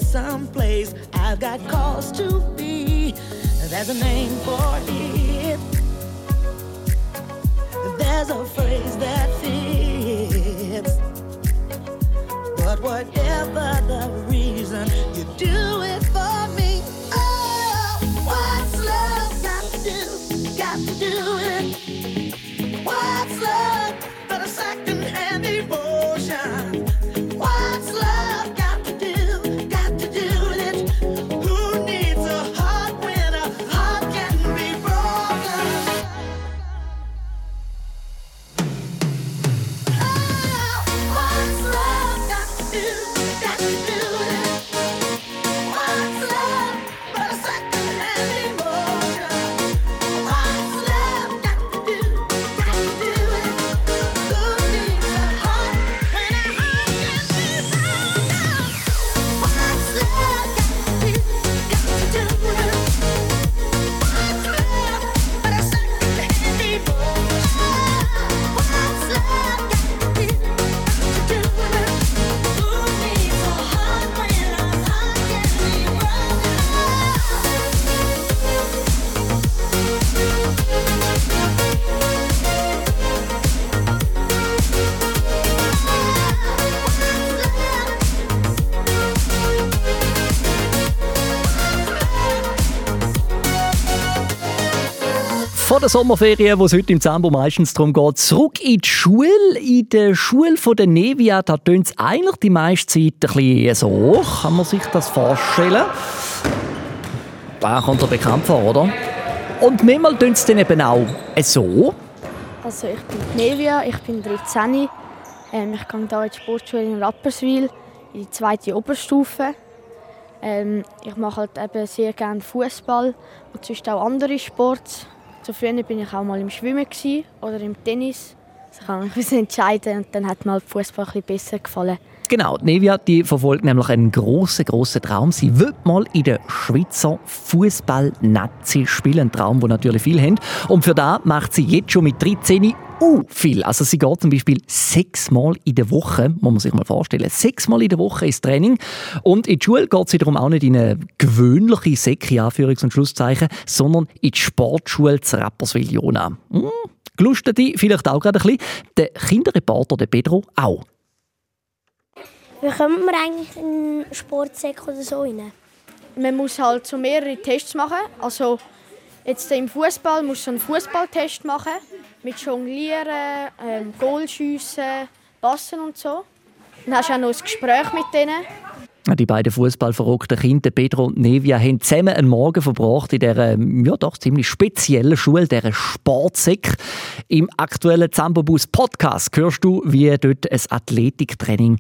someplace 0.09 0.95
I've 1.13 1.39
got 1.39 1.61
cause 1.69 2.11
to 2.13 2.41
be. 2.57 3.13
There's 3.69 3.91
a 3.91 3.95
name 3.95 4.31
for 4.41 4.81
it. 4.89 5.61
There's 7.99 8.31
a 8.31 8.45
phrase 8.47 8.97
that 8.97 9.29
fits. 9.41 10.97
But 12.57 12.81
whatever 12.81 13.69
the 13.87 14.09
reason, 14.29 14.89
you 15.15 15.25
do 15.37 15.83
it 15.83 16.03
for 16.05 16.49
me. 16.57 16.81
Oh, 17.13 17.99
what's 18.25 18.77
love 18.91 19.43
got 19.43 19.63
to 19.73 19.79
do? 19.85 20.01
Got 20.57 20.79
to 20.89 20.95
do 20.99 21.15
it. 21.53 21.67
What's 22.83 23.43
love 23.43 23.95
but 24.27 24.41
a 24.41 24.49
second-hand 24.49 25.45
emotion? 25.45 26.88
der 95.89 96.01
Sommerferien, 96.01 96.59
wo 96.59 96.67
es 96.67 96.75
heute 96.75 96.93
im 96.93 97.01
Zambo 97.01 97.31
meistens 97.31 97.73
darum 97.73 97.95
geht, 97.95 98.19
zurück 98.19 98.61
in 98.61 98.79
die 98.79 98.89
Schule. 98.89 99.59
In 99.59 99.89
der 99.89 100.15
Schule 100.15 100.59
von 100.59 100.77
der 100.77 100.87
Nevia, 100.87 101.41
da 101.41 101.57
tönt 101.57 101.87
es 101.87 101.99
eigentlich 101.99 102.37
die 102.37 102.51
meiste 102.51 102.87
Zeit 102.87 103.31
ein 103.31 103.35
bisschen 103.35 103.75
so. 103.75 104.23
Kann 104.43 104.57
man 104.57 104.67
sich 104.67 104.83
das 104.93 105.09
vorstellen? 105.09 105.87
Da 107.59 107.81
kommt 107.81 108.03
der 108.03 108.07
bekannt 108.07 108.45
vor, 108.45 108.63
oder? 108.63 108.93
Und 109.63 109.83
manchmal 109.83 110.15
tönt 110.19 110.37
es 110.37 110.45
dann 110.45 110.59
eben 110.59 110.79
auch 110.83 111.07
so. 111.41 111.95
Also 112.63 112.89
ich 112.89 113.01
bin 113.05 113.19
die 113.33 113.51
Nevia, 113.51 113.83
ich 113.85 113.99
bin 114.01 114.23
13. 114.23 114.89
Ähm, 115.55 115.73
ich 115.73 115.89
gehe 115.89 116.07
hier 116.07 116.23
in 116.23 116.31
die 116.31 116.37
Sportschule 116.37 116.83
in 116.83 117.03
Rapperswil, 117.03 117.71
in 118.13 118.21
die 118.21 118.31
zweite 118.31 118.77
Oberstufe. 118.77 119.55
Ähm, 120.43 120.83
ich 121.03 121.17
mache 121.17 121.37
halt 121.37 121.51
eben 121.57 121.87
sehr 121.87 122.13
gerne 122.13 122.43
Fußball 122.43 123.15
und 123.55 123.65
sonst 123.65 123.89
auch 123.89 124.05
andere 124.05 124.39
Sports. 124.39 125.07
So 125.49 125.55
früher 125.55 125.83
bin 125.83 126.01
ich 126.01 126.13
auch 126.13 126.25
mal 126.25 126.39
im 126.39 126.51
Schwimmen 126.51 126.87
oder 127.41 127.59
im 127.59 127.83
Tennis. 127.83 128.37
Ich 128.71 128.87
kann 128.87 129.11
mich 129.17 129.33
entscheiden 129.33 129.97
und 129.97 130.15
dann 130.15 130.29
hat 130.29 130.45
mir 130.45 130.53
halt 130.53 130.65
Fußball 130.65 131.23
besser 131.23 131.59
gefallen. 131.59 131.97
Genau, 132.29 132.59
die 132.59 132.65
Nevia 132.67 132.99
die 132.99 133.25
verfolgt 133.25 133.65
nämlich 133.65 133.89
einen 133.89 134.11
grossen, 134.13 134.67
grossen 134.67 135.01
Traum. 135.01 135.33
Sie 135.33 135.59
will 135.59 135.73
mal 135.85 136.05
in 136.13 136.25
der 136.25 136.41
Schweizer 136.47 137.19
Fußball-Nazi 137.25 138.85
spielen. 138.87 139.21
Ein 139.21 139.33
Traum, 139.33 139.61
den 139.61 139.71
natürlich 139.71 140.03
viele 140.03 140.21
haben. 140.21 140.35
Und 140.69 140.85
für 140.85 140.95
das 140.95 141.21
macht 141.25 141.55
sie 141.55 141.63
jetzt 141.63 141.91
schon 141.91 142.05
mit 142.05 142.23
13 142.23 142.75
uh, 143.01 143.23
viel. 143.29 143.63
Also 143.63 143.83
sie 143.83 143.97
geht 143.97 144.21
zum 144.21 144.29
Beispiel 144.29 144.61
sechsmal 144.67 145.55
in 145.65 145.77
der 145.77 145.91
Woche, 145.91 146.29
muss 146.29 146.53
man 146.53 146.59
sich 146.59 146.75
mal 146.75 146.85
vorstellen, 146.85 147.31
sechsmal 147.31 147.81
in 147.81 147.89
der 147.89 147.99
Woche 147.99 148.27
ins 148.27 148.43
Training. 148.43 148.79
Und 149.23 149.47
in 149.47 149.59
die 149.59 149.65
Schule 149.65 149.89
geht 149.89 150.09
sie 150.11 150.19
darum 150.19 150.37
auch 150.37 150.51
nicht 150.51 150.65
in 150.65 150.77
eine 150.77 150.99
gewöhnliche 151.17 151.97
Säcke, 151.97 152.43
Anführungs- 152.43 152.85
und 152.85 152.93
Schlusszeichen, 152.93 153.49
sondern 153.65 154.07
in 154.21 154.33
die 154.33 154.39
Sportschule 154.39 155.19
zu 155.23 155.39
Rapperswil-Jona. 155.39 156.37
Hm, 156.51 156.71
gelustete 157.17 157.73
vielleicht 157.77 158.07
auch 158.07 158.21
gerade 158.21 158.39
ein 158.39 158.43
bisschen. 158.43 158.59
Der 158.99 159.09
Kinderreporter, 159.09 159.97
der 159.97 160.07
Pedro, 160.07 160.45
auch. 160.57 160.85
Wie 162.61 162.71
kommt 162.71 163.07
man 163.07 163.15
eigentlich 163.15 163.57
in 163.57 163.65
einen 163.65 164.07
Sportsack 164.11 164.83
oder 164.89 165.01
so 165.03 165.21
rein? 165.23 165.53
Man 166.17 166.37
muss 166.37 166.59
halt 166.59 166.87
so 166.87 166.99
mehrere 166.99 167.37
Tests 167.37 167.75
machen. 167.75 167.99
Also 168.21 168.59
jetzt 169.25 169.51
im 169.53 169.69
Fußball 169.69 170.25
musst 170.25 170.47
du 170.47 170.51
einen 170.51 170.61
Fußballtest 170.61 171.45
machen 171.45 171.75
mit 172.25 172.37
Jonglieren, 172.41 173.53
ähm, 173.65 173.95
Goalschiessen, 174.01 175.09
Passen 175.41 175.79
und 175.79 175.97
so. 175.97 176.25
Dann 176.85 176.97
hast 176.97 177.11
du 177.11 177.13
auch 177.13 177.19
noch 177.19 177.29
ein 177.29 177.41
Gespräch 177.41 177.93
mit 177.93 178.07
denen. 178.13 178.45
Die 179.17 179.25
beiden 179.25 179.53
fußballverrückten 179.53 180.39
Kinder, 180.39 180.71
Pedro 180.71 181.07
und 181.07 181.17
Nevia, 181.17 181.59
haben 181.59 181.81
zusammen 181.81 182.09
einen 182.09 182.29
Morgen 182.29 182.61
verbracht 182.61 183.13
in 183.13 183.21
dieser 183.21 183.57
ja, 183.57 183.97
doch 183.97 184.19
ziemlich 184.19 184.49
speziellen 184.49 185.17
Schule, 185.17 185.47
dieser 185.47 185.73
Sportsäck. 185.73 186.75
Im 187.29 187.49
aktuellen 187.57 188.13
Zambobus 188.13 188.67
Podcast 188.67 189.35
hörst 189.37 189.65
du, 189.65 189.81
wie 189.87 190.15
dort 190.19 190.51
ein 190.51 190.61
Athletiktraining 190.69 191.79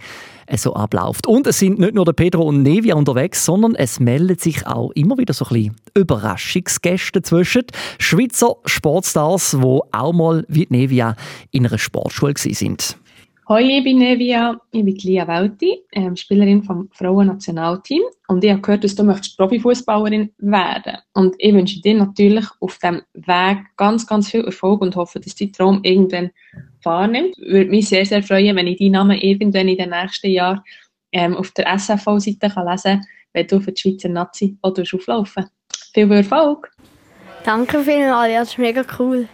so 0.57 0.75
abläuft. 0.75 1.27
Und 1.27 1.47
es 1.47 1.59
sind 1.59 1.79
nicht 1.79 1.95
nur 1.95 2.05
der 2.05 2.13
Pedro 2.13 2.45
und 2.45 2.63
Nevia 2.63 2.95
unterwegs, 2.95 3.45
sondern 3.45 3.75
es 3.75 4.01
melden 4.01 4.39
sich 4.39 4.67
auch 4.67 4.91
immer 4.93 5.19
wieder 5.19 5.35
so 5.35 5.45
ein 5.47 5.55
bisschen 5.55 5.77
Überraschungsgäste 5.95 7.23
zwischen. 7.23 7.65
Schweizer 7.99 8.57
Sportstars, 8.65 9.51
die 9.51 9.81
auch 9.93 10.13
mal 10.13 10.45
wie 10.49 10.67
Nevia 10.71 11.17
in 11.51 11.67
einer 11.67 11.79
Sportschule 11.79 12.35
sind. 12.37 12.97
Hoi, 13.49 13.63
ich 13.63 13.83
bin 13.83 13.97
Nevia, 13.97 14.61
ich 14.73 14.85
bin 14.85 14.95
Lia 14.95 15.27
Welti, 15.27 15.79
ähm, 15.93 16.15
Spielerin 16.17 16.63
vom 16.63 16.91
Frauennationalteam 16.93 18.03
und 18.27 18.45
ich 18.45 18.51
habe 18.51 18.61
gehört, 18.61 18.85
dass 18.85 18.95
du 18.95 19.05
möchtest 19.05 19.39
Profifußballerin 19.39 20.31
werden. 20.37 20.99
Und 21.15 21.35
ich 21.39 21.55
wünsche 21.55 21.81
dir 21.81 21.95
natürlich 21.95 22.45
auf 22.61 22.79
diesem 22.79 23.01
Weg 23.15 23.65
ganz, 23.79 24.07
ganz 24.07 24.31
viel 24.31 24.45
Erfolg 24.45 24.83
und 24.83 24.97
hoffe, 24.97 25.19
dass 25.19 25.35
dein 25.35 25.51
Traum 25.51 25.81
irgendwann 25.83 26.31
wahrnimmt. 26.85 27.37
Würde 27.38 27.71
mich 27.71 27.88
sehr, 27.88 28.05
sehr 28.05 28.23
freuen, 28.23 28.57
wenn 28.57 28.67
ich 28.67 28.79
deinen 28.79 28.93
Namen 28.93 29.19
irgendwann 29.19 29.69
in 29.69 29.79
den 29.79 29.91
nächsten 29.91 30.31
Jahren 30.31 30.61
ähm, 31.12 31.37
auf 31.37 31.51
der 31.53 31.67
SFV-Seite 31.75 32.47
lesen 32.47 32.83
kann, 32.83 33.07
wenn 33.33 33.47
du 33.47 33.61
für 33.61 33.73
die 33.73 33.81
Schweizer 33.81 34.09
Nazi 34.09 34.57
auch 34.62 34.77
auflaufen 34.79 35.47
Viel 35.95 36.11
Erfolg! 36.12 36.71
Danke 37.45 37.83
vielmals, 37.83 38.33
ja, 38.33 38.41
das 38.41 38.51
ist 38.51 38.59
mega 38.59 38.85
cool. 38.99 39.29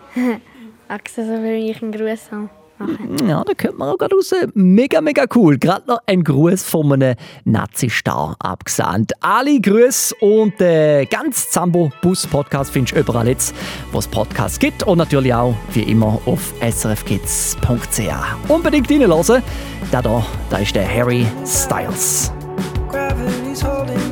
Axel, 0.89 1.27
so 1.27 1.43
will 1.43 1.71
ich 1.71 1.83
einen 1.83 1.93
Gruß 1.93 2.31
haben. 2.79 3.29
Ja, 3.29 3.45
da 3.45 3.55
könnte 3.55 3.77
man 3.77 3.89
auch 3.89 3.99
gerade 3.99 4.15
raus. 4.15 4.35
Mega, 4.55 5.01
mega 5.01 5.25
cool. 5.35 5.59
Gerade 5.59 5.87
noch 5.89 5.99
ein 6.07 6.23
Gruß 6.23 6.63
von 6.63 6.93
einem 6.93 7.17
Nazi-Star 7.45 8.37
abgesandt. 8.39 9.13
Ali 9.21 9.61
Grüß 9.61 10.15
und 10.21 10.61
äh, 10.61 11.07
ganz 11.07 11.51
Zambo 11.51 11.91
Bus 12.03 12.27
Podcast 12.27 12.71
findest 12.73 12.97
du 12.97 13.01
überall 13.01 13.29
jetzt, 13.29 13.55
wo 13.93 13.99
es 13.99 14.09
Podcasts 14.09 14.59
gibt. 14.59 14.83
Und 14.83 14.99
natürlich 14.99 15.35
auch, 15.35 15.55
wie 15.73 15.83
immer, 15.83 16.21
auf 16.27 16.55
srfkids.ch. 16.61 17.59
Unbedingt 18.49 18.91
reinhören. 18.91 19.43
Da, 19.91 20.03
da, 20.03 20.27
da 20.51 20.57
ist 20.59 20.75
der 20.75 20.89
Harry 20.89 21.27
Styles. 21.45 22.33
Gravity's 22.91 23.63
holding 23.63 24.04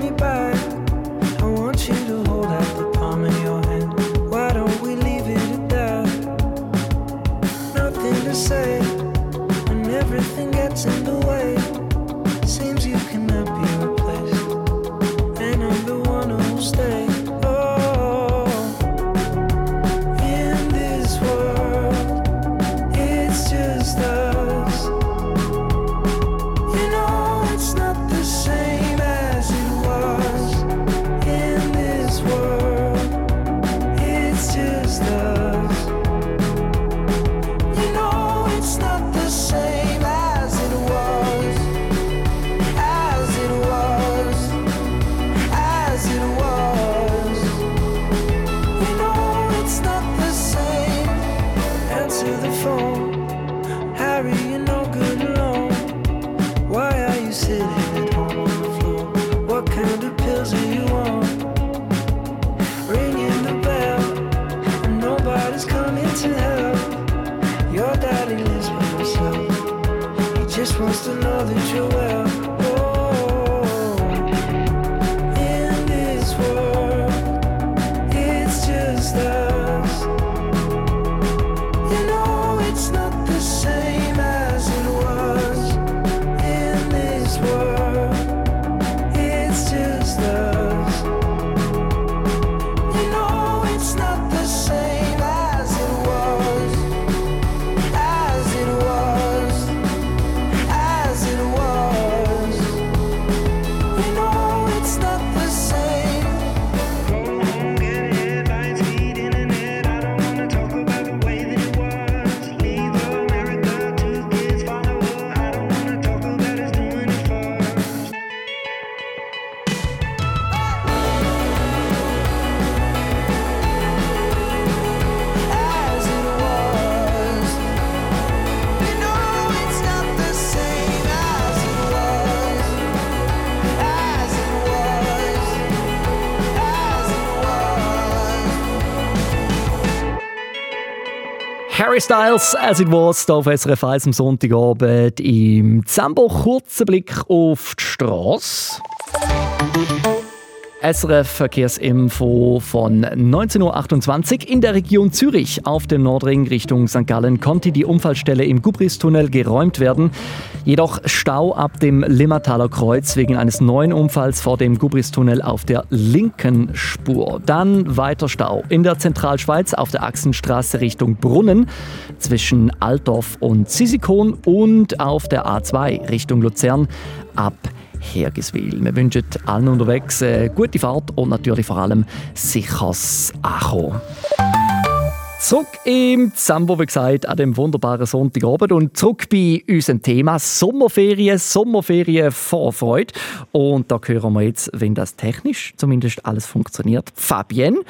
just 70.64 70.78
wants 70.78 71.04
to 71.04 71.14
know 71.16 71.44
that 71.44 71.74
you're 71.74 72.01
Harry 141.92 142.00
Styles, 142.00 142.54
as 142.54 142.80
it 142.80 142.90
was, 142.90 143.26
hier 143.26 143.34
auf 143.34 143.44
SRF 143.44 143.84
1 143.84 144.06
am 144.06 144.12
Sonntagabend 144.14 145.20
im 145.20 145.84
Zambo. 145.84 146.26
Kurzer 146.26 146.86
Blick 146.86 147.12
auf 147.28 147.74
die 147.78 147.84
Straße. 147.84 148.80
SRF 150.82 151.28
Verkehrsinfo 151.28 152.58
von 152.58 153.04
19.28 153.04 154.32
Uhr. 154.42 154.48
In 154.48 154.60
der 154.60 154.74
Region 154.74 155.12
Zürich 155.12 155.64
auf 155.64 155.86
dem 155.86 156.02
Nordring 156.02 156.48
Richtung 156.48 156.88
St. 156.88 157.06
Gallen 157.06 157.38
konnte 157.38 157.70
die 157.70 157.84
Unfallstelle 157.84 158.44
im 158.44 158.62
Gubristunnel 158.62 159.30
geräumt 159.30 159.78
werden. 159.78 160.10
Jedoch 160.64 160.98
Stau 161.04 161.54
ab 161.54 161.78
dem 161.78 162.02
Limmertaler 162.02 162.68
Kreuz 162.68 163.14
wegen 163.14 163.36
eines 163.36 163.60
neuen 163.60 163.92
Unfalls 163.92 164.40
vor 164.40 164.56
dem 164.56 164.76
Gubristunnel 164.76 165.40
auf 165.40 165.64
der 165.64 165.84
linken 165.90 166.70
Spur. 166.74 167.40
Dann 167.46 167.96
weiter 167.96 168.28
Stau 168.28 168.64
in 168.68 168.82
der 168.82 168.98
Zentralschweiz 168.98 169.74
auf 169.74 169.92
der 169.92 170.02
Achsenstraße 170.02 170.80
Richtung 170.80 171.14
Brunnen 171.14 171.68
zwischen 172.18 172.72
Altdorf 172.80 173.36
und 173.38 173.70
Sisikon 173.70 174.36
und 174.44 174.98
auf 174.98 175.28
der 175.28 175.46
A2 175.46 176.10
Richtung 176.10 176.42
Luzern 176.42 176.88
ab 177.36 177.54
Hergiswil. 178.02 178.84
Wir 178.84 178.96
wünschen 178.96 179.24
allen 179.46 179.68
unterwegs 179.68 180.22
eine 180.22 180.50
gute 180.50 180.78
Fahrt 180.78 181.16
und 181.16 181.30
natürlich 181.30 181.66
vor 181.66 181.78
allem 181.78 182.04
sicheres 182.34 183.32
Ankommen. 183.42 184.00
Zurück 185.42 185.66
im 185.84 186.32
Zambo, 186.36 186.78
wie 186.78 186.86
gesagt, 186.86 187.26
an 187.26 187.36
dem 187.36 187.56
wunderbaren 187.56 188.06
Sonntagabend 188.06 188.70
und 188.70 188.96
zurück 188.96 189.28
bei 189.28 189.60
unserem 189.68 190.00
Thema 190.00 190.38
Sommerferien, 190.38 191.36
Sommerferien 191.36 192.30
Vorfreude. 192.30 193.12
Und 193.50 193.90
da 193.90 193.98
hören 194.04 194.34
wir 194.34 194.42
jetzt, 194.42 194.70
wenn 194.72 194.94
das 194.94 195.16
technisch 195.16 195.74
zumindest 195.76 196.24
alles 196.24 196.46
funktioniert, 196.46 197.10
Fabienne 197.16 197.80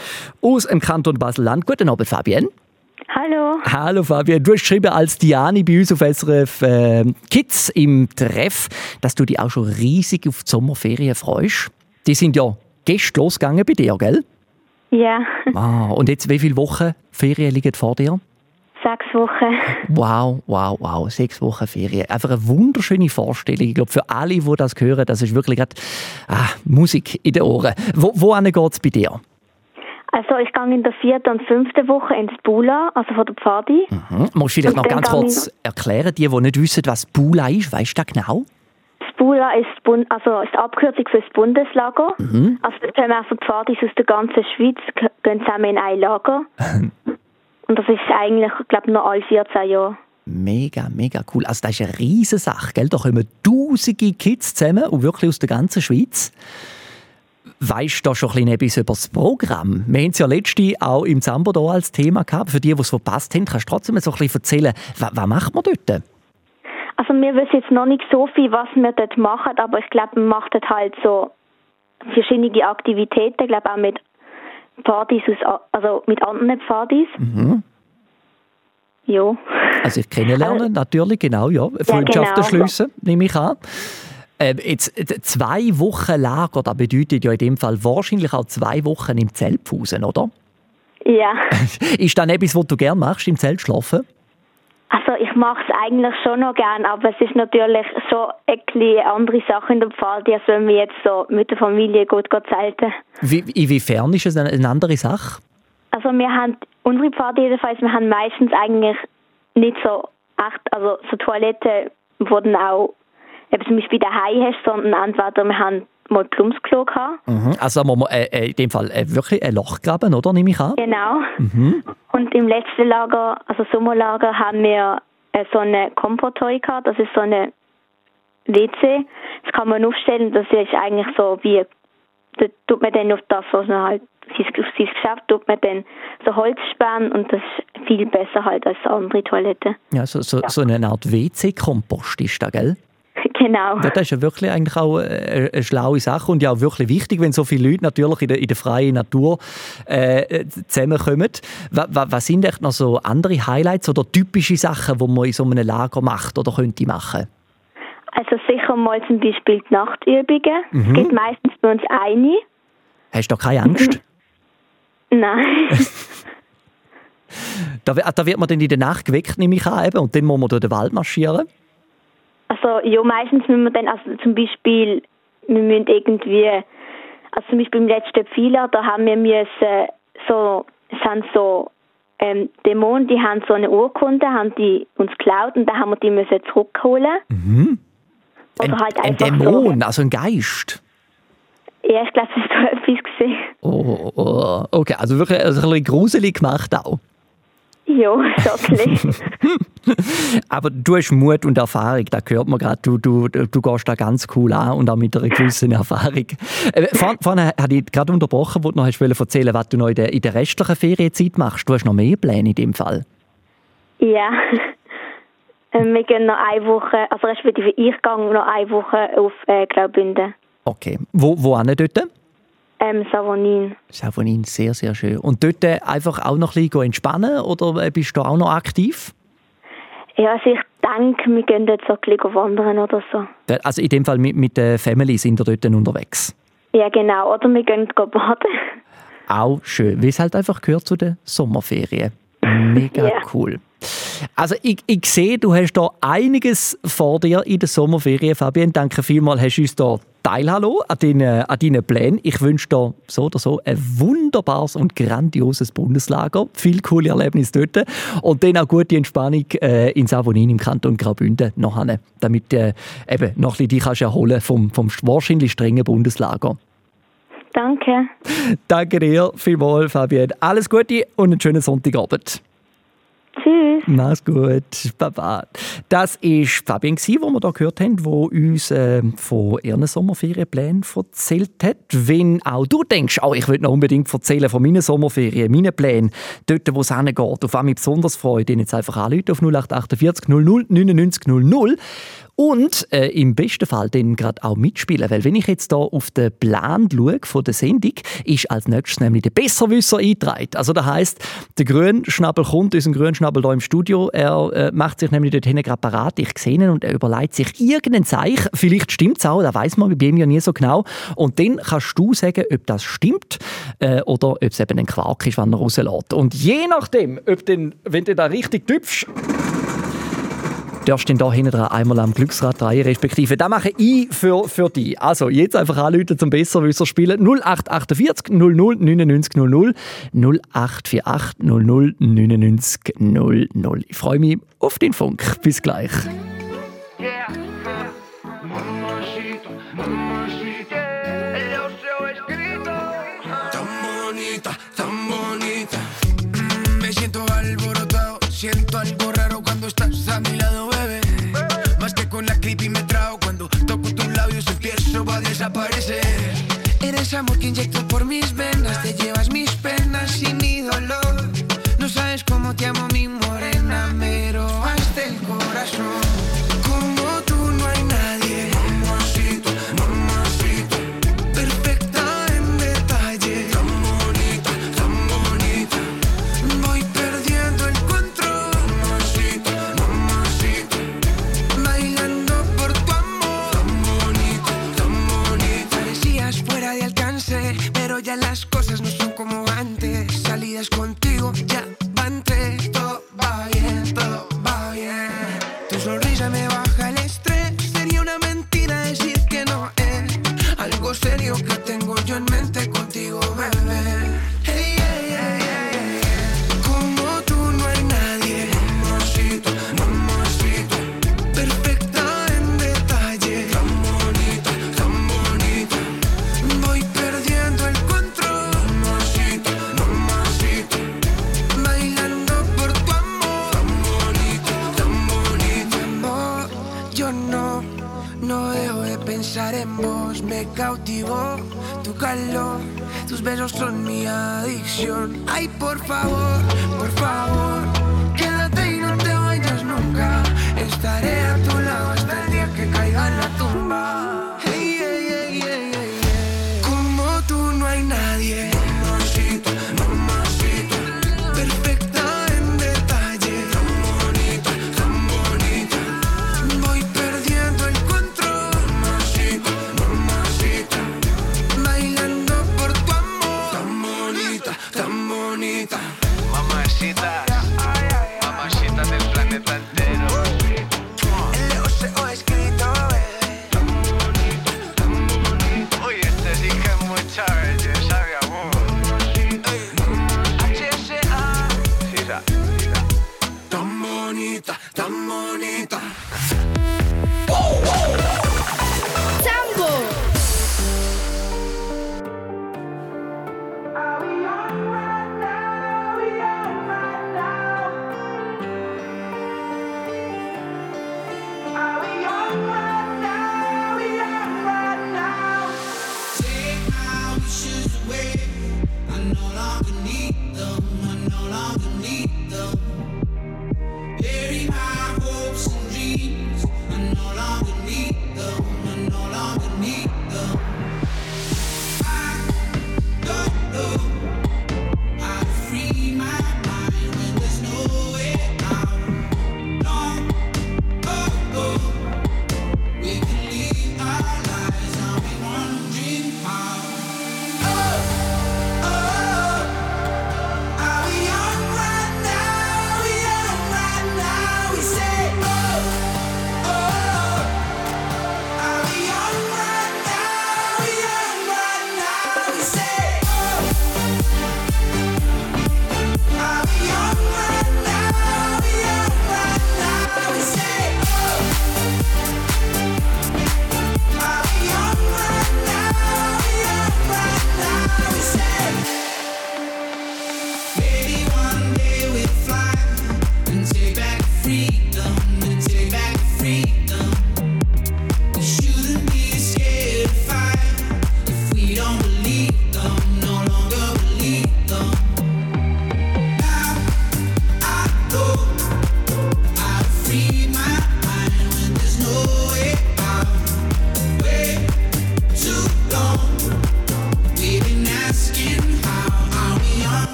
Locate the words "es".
28.73-28.81, 60.11-60.19, 62.81-62.91, 95.67-95.75, 97.11-97.17, 104.27-104.37, 160.89-160.95, 180.91-180.99, 240.09-240.19, 286.83-286.95, 309.19-309.27, 314.43-314.59, 399.77-400.19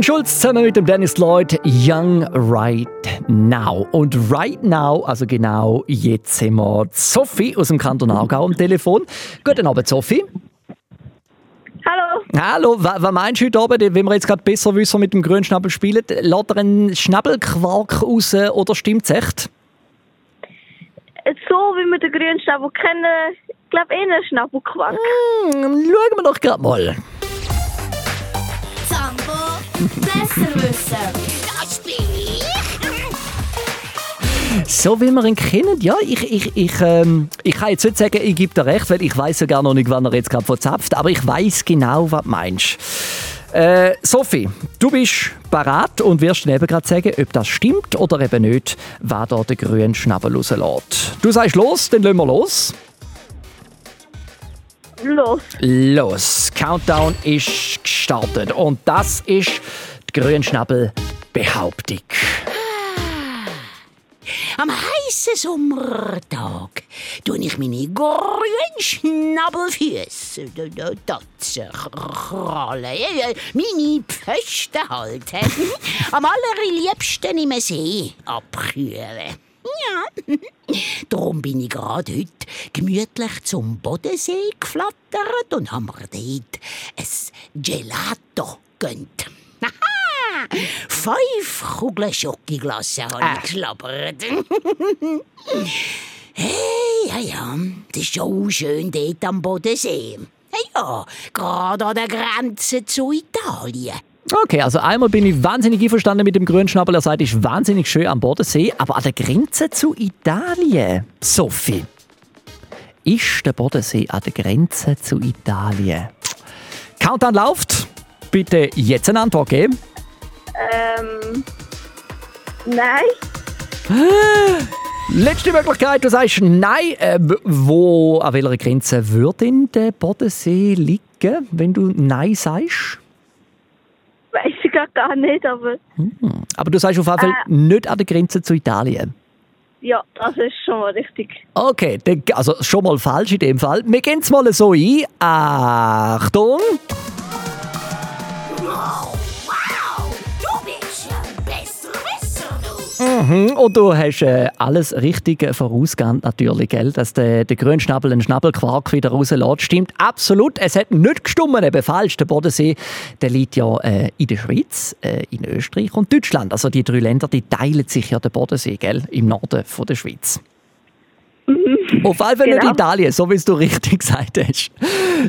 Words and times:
Martin 0.00 0.14
Schulz 0.14 0.40
zusammen 0.40 0.64
mit 0.64 0.76
dem 0.76 0.86
Dennis 0.86 1.18
Lloyd, 1.18 1.60
Young 1.62 2.22
Right 2.32 2.88
Now. 3.28 3.86
Und 3.92 4.16
right 4.32 4.62
now, 4.62 5.04
also 5.04 5.26
genau 5.26 5.84
jetzt 5.88 6.38
sind 6.38 6.54
wir 6.54 6.86
Sophie 6.90 7.54
aus 7.54 7.68
dem 7.68 7.76
Kanton 7.76 8.10
Aargau 8.10 8.46
am 8.46 8.56
Telefon. 8.56 9.02
Guten 9.44 9.66
Abend, 9.66 9.86
Sophie. 9.86 10.24
Hallo. 11.84 12.22
Hallo, 12.34 12.76
wa- 12.82 12.96
was 12.98 13.12
meinst 13.12 13.42
du 13.42 13.44
heute 13.44 13.58
Abend, 13.58 13.94
wenn 13.94 14.06
wir 14.06 14.14
jetzt 14.14 14.26
gerade 14.26 14.42
besser 14.42 14.74
wissen 14.74 15.00
mit 15.00 15.12
dem 15.12 15.20
Grünschnabel 15.20 15.70
spielen? 15.70 16.02
Lässt 16.08 16.50
er 16.50 16.56
einen 16.56 16.96
Schnabelquark 16.96 18.00
raus 18.02 18.32
oder 18.32 18.74
stimmt's 18.74 19.10
echt? 19.10 19.50
So 21.46 21.54
wie 21.76 21.84
wir 21.90 21.98
den 21.98 22.10
Grünschnabel 22.10 22.70
kennen, 22.70 23.04
ich 23.48 23.70
glaube 23.70 23.92
eher 23.92 24.16
ein 24.16 24.24
Schnabelquark. 24.30 24.96
Hm, 25.52 25.60
schauen 25.62 26.16
wir 26.16 26.22
doch 26.24 26.40
gerade 26.40 26.62
mal. 26.62 26.96
Besser 30.00 30.54
wissen. 30.54 30.96
Das 31.58 31.78
bin 31.80 31.94
ich. 32.16 32.44
So 34.66 35.00
wie 35.00 35.10
wir 35.10 35.24
ihn 35.24 35.36
kennen, 35.36 35.80
ja, 35.80 35.94
ich, 36.02 36.30
ich, 36.30 36.56
ich, 36.56 36.80
ähm, 36.80 37.28
ich 37.42 37.54
kann 37.54 37.70
jetzt 37.70 37.84
nicht 37.84 37.98
sagen, 37.98 38.18
ich 38.22 38.34
gebe 38.34 38.52
dir 38.52 38.66
recht, 38.66 38.90
weil 38.90 39.02
ich 39.02 39.16
weiß 39.16 39.40
ja 39.40 39.46
gar 39.46 39.62
noch 39.62 39.74
nicht, 39.74 39.88
wann 39.88 40.04
er 40.04 40.12
jetzt 40.12 40.30
gerade 40.30 40.44
verzapft, 40.44 40.96
aber 40.96 41.10
ich 41.10 41.24
weiß 41.26 41.64
genau, 41.64 42.10
was 42.10 42.22
du 42.22 42.28
meinst. 42.28 42.78
Äh, 43.52 43.94
Sophie, 44.02 44.48
du 44.78 44.90
bist 44.90 45.32
parat 45.50 46.00
und 46.00 46.20
wirst 46.20 46.46
eben 46.46 46.66
gerade 46.66 46.86
sagen, 46.86 47.12
ob 47.18 47.32
das 47.32 47.48
stimmt 47.48 47.96
oder 47.96 48.20
eben 48.20 48.42
nicht, 48.42 48.76
wer 49.00 49.26
da 49.26 49.42
den 49.42 49.56
grünen 49.56 49.94
Schnabel 49.94 50.36
rauslässt. 50.36 51.16
Du 51.20 51.32
sagst 51.32 51.56
los, 51.56 51.90
dann 51.90 52.02
lassen 52.02 52.16
wir 52.16 52.26
los. 52.26 52.74
Los. 55.02 55.40
Los, 55.60 56.50
Countdown 56.54 57.14
ist 57.24 57.80
gestartet 58.10 58.50
und 58.52 58.80
das 58.86 59.20
ist 59.26 59.60
die 60.08 60.20
grüne 60.20 60.92
Behauptung. 61.32 62.00
Am 64.58 64.68
heißen 64.70 65.36
Sommertag 65.36 66.82
tue 67.24 67.38
ich 67.38 67.56
meine 67.56 67.86
grünen 67.88 68.78
Schnabelfüße, 68.78 70.44
d- 70.50 70.70
d- 70.70 70.96
Tatzen, 71.06 71.70
Krallen, 71.72 72.82
meine 73.54 74.04
Pfosten 74.08 74.88
halten. 74.88 75.52
Am 76.12 76.24
allerliebsten 76.24 77.38
im 77.38 77.60
See 77.60 78.12
abkühlen. 78.24 79.36
Ja, 79.64 80.06
darum 81.08 81.42
bin 81.42 81.60
ich 81.60 81.68
gerade 81.70 82.12
heute 82.12 82.46
gemütlich 82.72 83.44
zum 83.44 83.78
Bodensee 83.78 84.50
geflattert 84.58 85.52
und 85.52 85.70
haben 85.72 85.86
mir 85.86 85.92
dort 85.92 86.60
ein 86.96 87.06
Gelato 87.54 88.58
gönnt. 88.78 89.26
Haha! 89.62 90.46
Fünf 90.88 91.64
Kugeln 91.78 92.12
Schokoglasse 92.12 93.04
habe 93.04 93.36
ich 93.36 93.42
geschlabbert. 93.42 94.22
hey, 96.32 97.08
ja, 97.08 97.18
ja, 97.18 97.58
das 97.92 98.02
ist 98.02 98.14
schon 98.14 98.50
schön 98.50 98.90
dort 98.90 99.24
am 99.24 99.42
Bodensee. 99.42 100.18
Ja, 100.52 100.58
ja, 100.74 101.06
gerade 101.32 101.84
an 101.84 101.94
der 101.94 102.08
Grenze 102.08 102.84
zu 102.84 103.12
Italien. 103.12 104.00
Okay, 104.44 104.60
also 104.60 104.78
einmal 104.78 105.08
bin 105.08 105.24
ich 105.26 105.42
wahnsinnig 105.42 105.82
einverstanden 105.82 106.24
mit 106.24 106.36
dem 106.36 106.44
Grünschnabel. 106.44 106.94
Er 106.94 107.00
sagt, 107.00 107.22
ist 107.22 107.42
wahnsinnig 107.42 107.88
schön 107.88 108.06
am 108.06 108.20
Bodensee, 108.20 108.72
aber 108.78 108.96
an 108.96 109.02
der 109.02 109.12
Grenze 109.12 109.70
zu 109.70 109.94
Italien. 109.96 111.06
Sophie, 111.20 111.84
ist 113.04 113.46
der 113.46 113.52
Bodensee 113.52 114.06
an 114.08 114.20
der 114.24 114.32
Grenze 114.32 114.96
zu 114.96 115.18
Italien? 115.20 116.08
Countdown 116.98 117.34
läuft. 117.34 117.88
Bitte 118.30 118.70
jetzt 118.76 119.08
eine 119.08 119.20
Antwort 119.20 119.48
geben. 119.48 119.76
Ähm. 120.72 121.42
Nein. 122.66 123.04
Letzte 125.08 125.52
Möglichkeit, 125.52 126.04
du 126.04 126.10
sagst 126.10 126.40
nein. 126.42 126.92
Äh, 126.98 127.18
wo, 127.42 128.18
an 128.18 128.32
welcher 128.34 128.56
Grenze 128.56 129.08
würde 129.08 129.46
denn 129.46 129.68
der 129.72 129.92
Bodensee 129.92 130.74
liegen, 130.74 131.48
wenn 131.50 131.72
du 131.72 131.92
nein 131.96 132.34
sagst? 132.34 132.98
Weiß 134.32 134.52
ich 134.62 134.70
grad 134.72 134.94
gar 134.94 135.16
nicht, 135.16 135.44
aber 135.44 135.76
Aber 136.56 136.70
du 136.70 136.78
sagst 136.78 136.98
auf 136.98 137.06
jeden 137.06 137.18
Fall 137.18 137.34
nicht 137.46 137.88
an 137.88 137.98
der 137.98 138.06
Grenze 138.06 138.40
zu 138.42 138.54
Italien. 138.54 139.14
ja, 139.80 140.02
das 140.14 140.36
ist 140.36 140.54
schon 140.64 140.78
mal 140.80 140.92
richtig. 140.92 141.46
Okay, 141.54 141.98
also 142.34 142.54
schon 142.60 142.84
mal 142.84 142.98
falsch 142.98 143.32
in 143.32 143.38
dem 143.38 143.58
Fall. 143.58 143.82
Wir 143.86 144.00
gehen 144.00 144.20
es 144.20 144.30
mal 144.30 144.52
so 144.52 144.72
ein. 144.72 145.04
Achtung! 145.18 146.60
Mhm, 153.00 153.56
und 153.56 153.76
du 153.76 153.96
hast 153.96 154.20
äh, 154.20 154.48
alles 154.58 154.92
richtig 154.94 155.54
vorausgegangen, 155.54 156.20
natürlich, 156.22 156.68
gell? 156.68 156.92
dass 156.92 157.14
der, 157.14 157.46
der 157.46 157.56
Grünschnabel 157.56 158.12
einen 158.12 158.20
Schnabelquark 158.20 158.92
wieder 158.92 159.08
rauslässt. 159.10 159.62
Stimmt 159.62 159.92
absolut. 159.96 160.58
Es 160.58 160.76
hat 160.76 160.90
nicht 160.90 161.24
gestummen, 161.24 161.64
eben 161.64 161.82
falsch. 161.82 162.18
Der 162.18 162.26
Bodensee 162.26 162.74
der 163.22 163.30
liegt 163.30 163.56
ja 163.56 163.74
äh, 163.78 164.10
in 164.18 164.26
der 164.26 164.36
Schweiz, 164.36 164.94
äh, 165.00 165.22
in 165.30 165.46
Österreich 165.46 165.94
und 165.94 166.12
Deutschland. 166.12 166.52
Also 166.52 166.68
die 166.68 166.84
drei 166.84 166.98
Länder 166.98 167.26
die 167.26 167.42
teilen 167.42 167.88
sich 167.88 168.10
ja 168.10 168.18
den 168.18 168.30
Bodensee 168.30 168.76
gell? 168.76 169.02
im 169.10 169.26
Norden 169.28 169.64
von 169.64 169.86
der 169.86 169.94
Schweiz. 169.94 170.38
Auf 172.04 172.18
jeden 172.18 172.36
Fall 172.36 172.46
nicht 172.46 172.60
Genau. 172.60 172.72
Italien, 172.72 173.12
so 173.12 173.28
wie 173.30 173.34
es 173.34 173.44
du 173.44 173.54
richtig 173.54 173.98
gesagt 174.00 174.38
hast. 174.38 174.70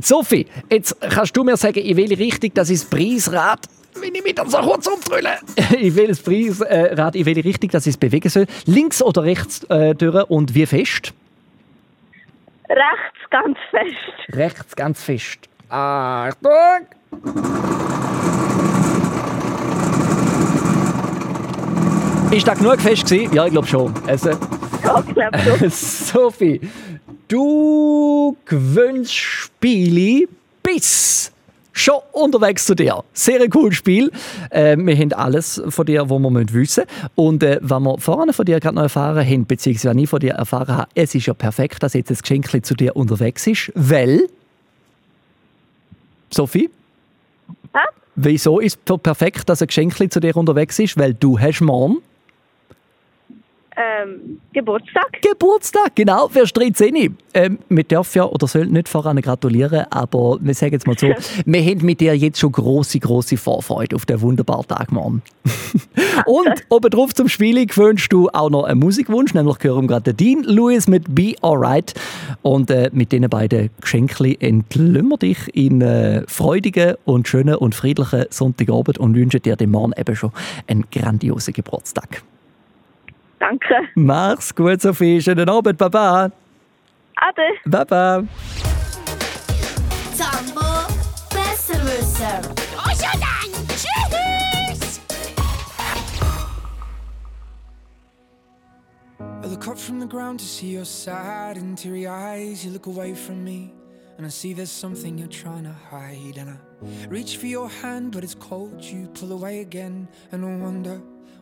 Sophie, 0.02 0.46
jetzt 0.70 0.96
kannst 1.00 1.36
du 1.38 1.44
mir 1.44 1.58
sagen, 1.58 1.80
in 1.80 1.96
welche 1.98 2.18
Richtung 2.20 2.52
das 2.54 2.70
ist 2.70 2.90
Preisrad 2.90 3.62
wenn 3.96 4.16
ich 4.16 4.24
mich 4.24 4.36
dann 4.36 4.50
so 4.50 4.58
kurz 4.60 4.88
umdrülle. 4.88 5.38
In 5.78 5.96
welches 5.96 6.22
Preisrad, 6.22 7.16
in 7.16 7.26
welche 7.26 7.44
Richtung 7.44 7.70
das 7.72 7.88
es 7.88 7.98
bewegen 7.98 8.30
soll. 8.30 8.46
Links 8.66 9.02
oder 9.02 9.24
rechts 9.24 9.64
äh, 9.66 9.96
durch 9.96 10.30
und 10.30 10.54
wie 10.56 10.66
fest? 10.66 11.14
Rechts 12.70 13.30
ganz 13.30 13.58
fest. 13.70 14.36
Rechts 14.38 14.76
ganz 14.76 15.04
fest. 15.04 15.50
Achtung! 15.70 16.88
Ist 22.32 22.48
da 22.48 22.54
genug 22.54 22.80
fest 22.80 23.06
gewesen? 23.10 23.34
Ja, 23.34 23.46
ich 23.46 23.52
glaube 23.52 23.68
schon. 23.68 23.94
Also, 24.08 24.30
Ja, 24.84 25.04
ich 25.06 25.14
glaube 25.14 25.38
schon. 25.40 25.70
Sophie, 25.70 26.62
du 27.28 28.38
gewöhnst 28.46 29.14
Spiele 29.14 30.28
bis 30.64 31.32
schon 31.82 32.00
unterwegs 32.12 32.66
zu 32.66 32.76
dir. 32.76 33.04
Sehr 33.14 33.48
cooles 33.50 33.76
Spiel. 33.76 34.12
Äh, 34.50 34.78
wir 34.78 34.96
haben 34.96 35.14
alles 35.14 35.62
von 35.70 35.86
dir, 35.86 36.10
was 36.10 36.20
wir 36.20 36.34
wissen 36.34 36.58
müssen. 36.58 36.84
Und 37.16 37.44
äh, 37.44 37.60
was 37.62 37.80
wir 37.80 37.98
vorhin 37.98 38.34
von 38.34 38.46
dir 38.46 38.60
gerade 38.60 38.76
noch 38.76 38.84
erfahren 38.84 39.26
haben, 39.26 39.46
beziehungsweise 39.46 40.00
ich 40.00 40.10
von 40.10 40.20
dir 40.20 40.34
erfahren 40.34 40.78
habe, 40.78 40.90
es 40.96 41.16
ist 41.16 41.26
ja 41.26 41.34
perfekt, 41.34 41.84
dass 41.84 41.94
jetzt 41.94 42.12
ein 42.12 42.18
Geschenk 42.18 42.66
zu 42.66 42.76
dir 42.76 42.96
unterwegs 42.96 43.48
ist, 43.48 43.72
weil... 43.76 44.28
Sophie? 46.30 46.70
Hä? 47.74 47.80
Wieso 48.16 48.60
ist 48.60 48.80
es 48.86 48.98
perfekt, 49.00 49.50
dass 49.50 49.62
ein 49.62 49.68
Geschenk 49.68 49.96
zu 50.12 50.20
dir 50.20 50.36
unterwegs 50.36 50.80
ist? 50.80 50.98
Weil 50.98 51.14
du 51.14 51.40
hast 51.40 51.62
morgen 51.62 51.98
Ähm, 53.78 54.42
Geburtstag. 54.52 55.22
Geburtstag, 55.22 55.96
genau, 55.96 56.28
für 56.28 56.44
13. 56.44 57.16
Ähm, 57.34 57.60
wir 57.70 57.84
dürfen 57.86 58.18
ja 58.18 58.26
oder 58.26 58.46
sollen 58.46 58.74
nicht 58.74 58.90
voran 58.90 59.22
gratulieren, 59.22 59.86
aber 59.90 60.38
wir 60.42 60.54
sagen 60.54 60.74
jetzt 60.74 60.88
mal 60.88 60.98
so, 60.98 61.08
wir 61.46 61.64
haben 61.64 61.86
mit 61.86 62.02
dir 62.02 62.16
jetzt 62.16 62.40
schon 62.40 62.52
große, 62.52 63.00
große 63.00 63.38
Vorfreude 63.38 63.96
auf 63.96 64.06
den 64.06 64.20
wunderbaren 64.20 64.68
Tag 64.68 64.92
morgen. 64.92 65.22
Und 66.26 66.66
obendrauf 66.68 67.14
zum 67.14 67.30
Spielen 67.30 67.70
wünschst 67.74 68.12
du 68.12 68.30
auch 68.30 68.50
noch 68.50 68.66
einen 68.66 68.80
Musikwunsch, 68.80 69.34
nämlich 69.34 69.58
hören 69.62 69.88
gerade 69.88 70.14
Dean 70.14 70.44
Lewis 70.44 70.90
mit 70.90 71.16
Be 71.16 71.36
Alright. 71.42 71.94
Und 72.42 72.70
äh, 72.72 72.90
mit 72.92 73.14
diesen 73.14 73.30
beiden 73.30 73.70
Geschenken 73.80 74.36
wir 74.42 75.18
dich 75.18 75.56
in 75.56 75.82
äh, 75.82 76.24
freudigen 76.28 76.96
und 77.06 77.28
schönen 77.28 77.56
und 77.56 77.74
friedlichen 77.74 78.26
Sonntagabend 78.30 78.98
und 78.98 79.16
wünschen 79.16 79.42
dir 79.42 79.56
den 79.56 79.72
morgen 79.72 79.94
eben 79.96 80.16
schon 80.16 80.32
einen 80.68 80.86
grandiosen 80.92 81.54
Geburtstag. 81.54 82.22
Danke. 83.42 83.90
Mach's 83.96 84.54
gut, 84.54 84.82
Sophie. 84.82 85.20
Schönen 85.20 85.50
Abend. 85.50 85.76
Baba. 85.80 86.32
Ade. 87.16 87.42
Baba. 87.66 88.24
Zambo, 90.14 90.62
besser 91.32 91.82
wissen. 91.84 92.40
Also 92.78 93.08
dann, 93.20 93.68
tschüss. 93.68 95.02
I 99.20 99.48
look 99.48 99.68
up 99.68 99.80
from 99.80 100.00
the 100.00 100.06
ground 100.06 100.40
to 100.40 100.46
see 100.46 100.68
your 100.76 100.86
sad 100.86 101.58
and 101.58 101.76
teary 101.76 102.06
eyes. 102.06 102.64
You 102.64 102.72
look 102.72 102.86
away 102.86 103.16
from 103.16 103.44
me, 103.44 103.74
and 104.18 104.26
I 104.28 104.30
see 104.30 104.54
there's 104.54 104.70
something 104.70 105.18
you're 105.18 105.28
trying 105.28 105.64
to 105.64 105.74
hide. 105.90 106.38
And 106.38 106.52
I 106.52 106.58
reach 107.10 107.38
for 107.38 107.48
your 107.48 107.70
hand, 107.70 108.12
but 108.12 108.24
it's 108.24 108.36
cold. 108.36 108.84
You 108.84 109.08
pull 109.16 109.32
away 109.32 109.62
again, 109.62 110.08
and 110.32 110.46
I 110.46 110.64
wonder 110.64 111.02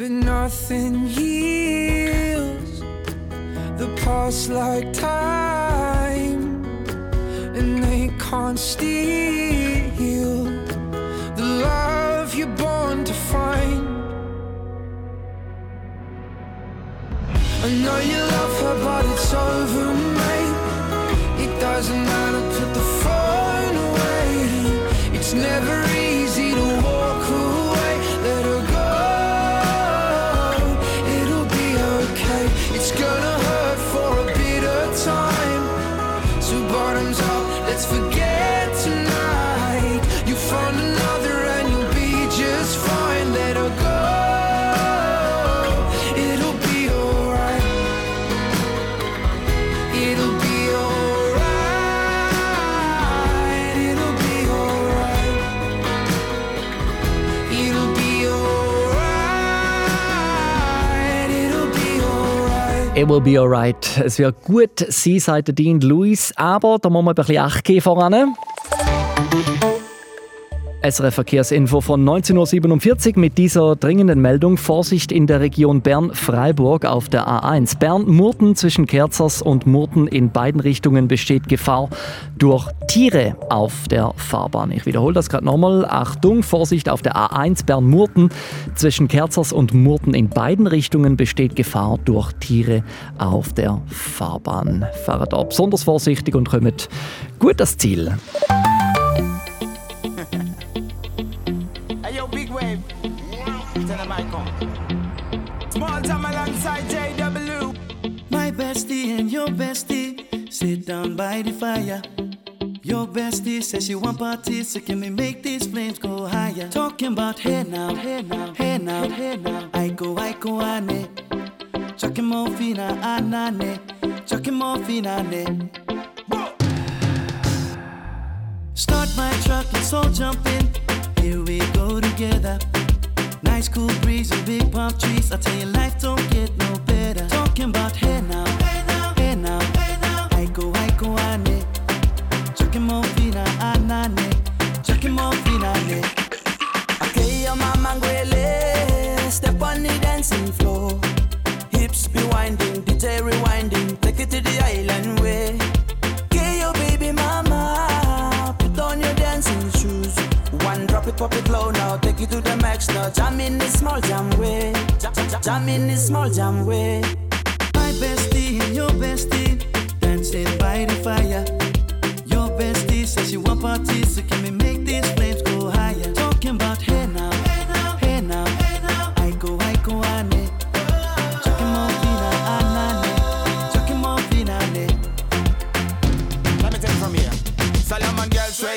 But 0.00 0.12
nothing 0.12 0.94
heals 1.08 2.80
the 3.76 3.94
past 4.02 4.48
like 4.48 4.94
time, 4.94 6.64
and 7.54 7.84
they 7.84 8.10
can't 8.18 8.58
steal 8.58 10.44
the 11.36 11.44
love 11.68 12.34
you're 12.34 12.56
born 12.56 13.04
to 13.04 13.12
find. 13.12 13.86
I 17.62 17.68
know 17.84 17.98
you 17.98 18.20
love 18.36 18.60
her, 18.62 18.76
but 18.82 19.04
it's 19.04 19.34
over, 19.34 19.92
mate. 20.22 21.44
It 21.44 21.60
doesn't 21.60 22.04
matter, 22.06 22.42
put 22.58 22.72
the 22.72 22.86
phone 23.02 23.76
away. 23.88 25.18
It's 25.18 25.34
never 25.34 25.89
It 63.00 63.08
will 63.08 63.22
be 63.22 63.40
alright. 63.40 63.98
Es 64.04 64.18
wird 64.18 64.42
gut 64.42 64.84
sein, 64.88 65.18
sagt 65.20 65.58
Dean 65.58 65.80
Lewis, 65.80 66.34
aber 66.36 66.76
da 66.78 66.90
muss 66.90 67.02
man 67.02 67.12
ein 67.12 67.14
bisschen 67.14 67.38
Acht 67.38 67.64
geben 67.64 67.80
voran. 67.80 68.34
SRF 70.82 71.14
Verkehrsinfo 71.14 71.82
von 71.82 72.02
19.47 72.08 73.14
Uhr 73.14 73.20
mit 73.20 73.36
dieser 73.36 73.76
dringenden 73.76 74.20
Meldung. 74.20 74.56
Vorsicht 74.56 75.12
in 75.12 75.26
der 75.26 75.40
Region 75.40 75.82
Bern-Freiburg 75.82 76.86
auf 76.86 77.10
der 77.10 77.28
A1. 77.28 77.78
Bern-Murten 77.78 78.56
zwischen 78.56 78.86
Kerzers 78.86 79.42
und 79.42 79.66
Murten 79.66 80.06
in 80.06 80.30
beiden 80.30 80.58
Richtungen 80.60 81.06
besteht 81.06 81.48
Gefahr 81.48 81.90
durch 82.38 82.66
Tiere 82.88 83.36
auf 83.50 83.88
der 83.88 84.14
Fahrbahn. 84.16 84.70
Ich 84.70 84.86
wiederhole 84.86 85.12
das 85.12 85.28
gerade 85.28 85.44
nochmal. 85.44 85.84
Achtung, 85.84 86.42
Vorsicht 86.42 86.88
auf 86.88 87.02
der 87.02 87.14
A1 87.14 87.66
Bern-Murten 87.66 88.30
zwischen 88.74 89.06
Kerzers 89.06 89.52
und 89.52 89.74
Murten 89.74 90.14
in 90.14 90.30
beiden 90.30 90.66
Richtungen 90.66 91.18
besteht 91.18 91.56
Gefahr 91.56 91.98
durch 92.06 92.32
Tiere 92.40 92.84
auf 93.18 93.52
der 93.52 93.82
Fahrbahn. 93.86 94.86
Fahrt 95.04 95.34
da 95.34 95.42
besonders 95.42 95.82
vorsichtig 95.82 96.34
und 96.34 96.48
kommt 96.48 96.88
gut 97.38 97.60
das 97.60 97.76
Ziel. 97.76 98.14
Bestie 109.50 110.52
sit 110.52 110.86
down 110.86 111.16
by 111.16 111.42
the 111.42 111.52
fire. 111.52 112.02
Your 112.82 113.06
bestie 113.06 113.62
says 113.62 113.86
she 113.86 113.94
want 113.94 114.18
parties, 114.18 114.70
so 114.70 114.80
can 114.80 115.00
we 115.00 115.10
make 115.10 115.42
these 115.42 115.66
flames 115.66 115.98
go 115.98 116.26
higher? 116.26 116.68
Talking 116.68 117.12
about 117.12 117.38
hey 117.38 117.62
now, 117.62 117.94
hey 117.94 118.22
now, 118.22 118.54
hey 118.54 118.78
now, 118.78 119.08
hey 119.08 119.36
now. 119.36 119.68
I 119.74 119.88
go, 119.88 120.16
I 120.16 120.32
go, 120.32 120.60
ane. 120.60 121.08
Chucking 121.96 122.24
more 122.24 122.48
fina, 122.56 122.98
anane. 123.02 123.78
Chucking 124.26 124.54
more 124.54 124.78
fina, 124.78 125.18
ah, 125.18 125.22
ne. 125.22 125.44
Start 128.74 129.08
my 129.16 129.30
truck, 129.44 129.70
let's 129.72 129.92
all 129.92 130.10
jump 130.10 130.44
in. 130.46 130.68
Here 131.22 131.42
we 131.42 131.58
go 131.72 132.00
together. 132.00 132.58
Nice 133.42 133.68
cool 133.68 133.90
breeze 134.00 134.30
and 134.30 134.44
big 134.46 134.72
palm 134.72 134.92
trees. 134.98 135.30
I 135.32 135.36
tell 135.36 135.54
you, 135.56 135.66
life 135.66 136.00
don't 136.00 136.30
get 136.30 136.56
no 136.56 136.78
better. 136.86 137.26
Talking 137.28 137.68
about 137.70 137.94
hey 137.94 138.20
now, 138.22 138.44
go, 141.00 141.14
I 141.16 141.36
go, 141.38 141.50
ane. 141.50 141.64
Chucking 142.54 142.82
more 142.82 143.02
fina, 143.14 143.44
anane. 143.60 144.84
Chucking 144.84 145.12
more 145.12 145.32
fina, 145.32 145.72
ne. 145.88 146.02
Okay, 147.02 147.42
your 147.44 147.56
mama 147.56 147.96
ngwele. 147.96 149.30
Step 149.30 149.62
on 149.62 149.82
the 149.82 149.98
dancing 150.00 150.52
floor. 150.52 151.00
Hips 151.70 152.08
be 152.08 152.22
winding, 152.32 152.82
DJ 152.82 153.20
rewinding. 153.20 154.00
Take 154.00 154.20
it 154.20 154.30
to 154.30 154.40
the 154.40 154.56
island 154.64 155.20
way. 155.20 155.58
Okay, 156.24 156.60
your 156.60 156.72
baby 156.74 157.12
mama. 157.12 158.54
Put 158.58 158.78
on 158.78 159.00
your 159.00 159.14
dancing 159.14 159.70
shoes. 159.80 160.14
One 160.64 160.86
drop 160.86 161.06
it, 161.06 161.16
pop 161.16 161.34
it 161.34 161.48
low 161.48 161.70
now. 161.70 161.96
Take 161.96 162.20
it 162.20 162.30
to 162.30 162.40
the 162.40 162.56
max 162.58 162.88
now. 162.88 163.10
Jam 163.10 163.40
in 163.40 163.58
this 163.58 163.78
small 163.78 164.00
jam 164.00 164.28
way. 164.38 164.72
Jam, 164.98 165.12
jam, 165.14 165.42
jam 165.42 165.68
in 165.68 165.86
this 165.86 166.06
small 166.06 166.28
jam 166.28 166.66
way. 166.66 167.00
My 167.74 167.92
bestie 168.00 168.74
your 168.74 168.90
bestie 168.90 169.59
dancing 170.10 170.58
by 170.58 170.84
the 170.86 170.94
fire. 171.04 171.44
Your 172.26 172.48
bestie 172.58 173.06
says 173.06 173.30
she 173.30 173.36
want 173.36 173.60
parties, 173.60 174.16
so 174.16 174.22
can 174.22 174.42
we 174.42 174.50
make 174.50 174.84
this 174.84 175.08
flames 175.12 175.29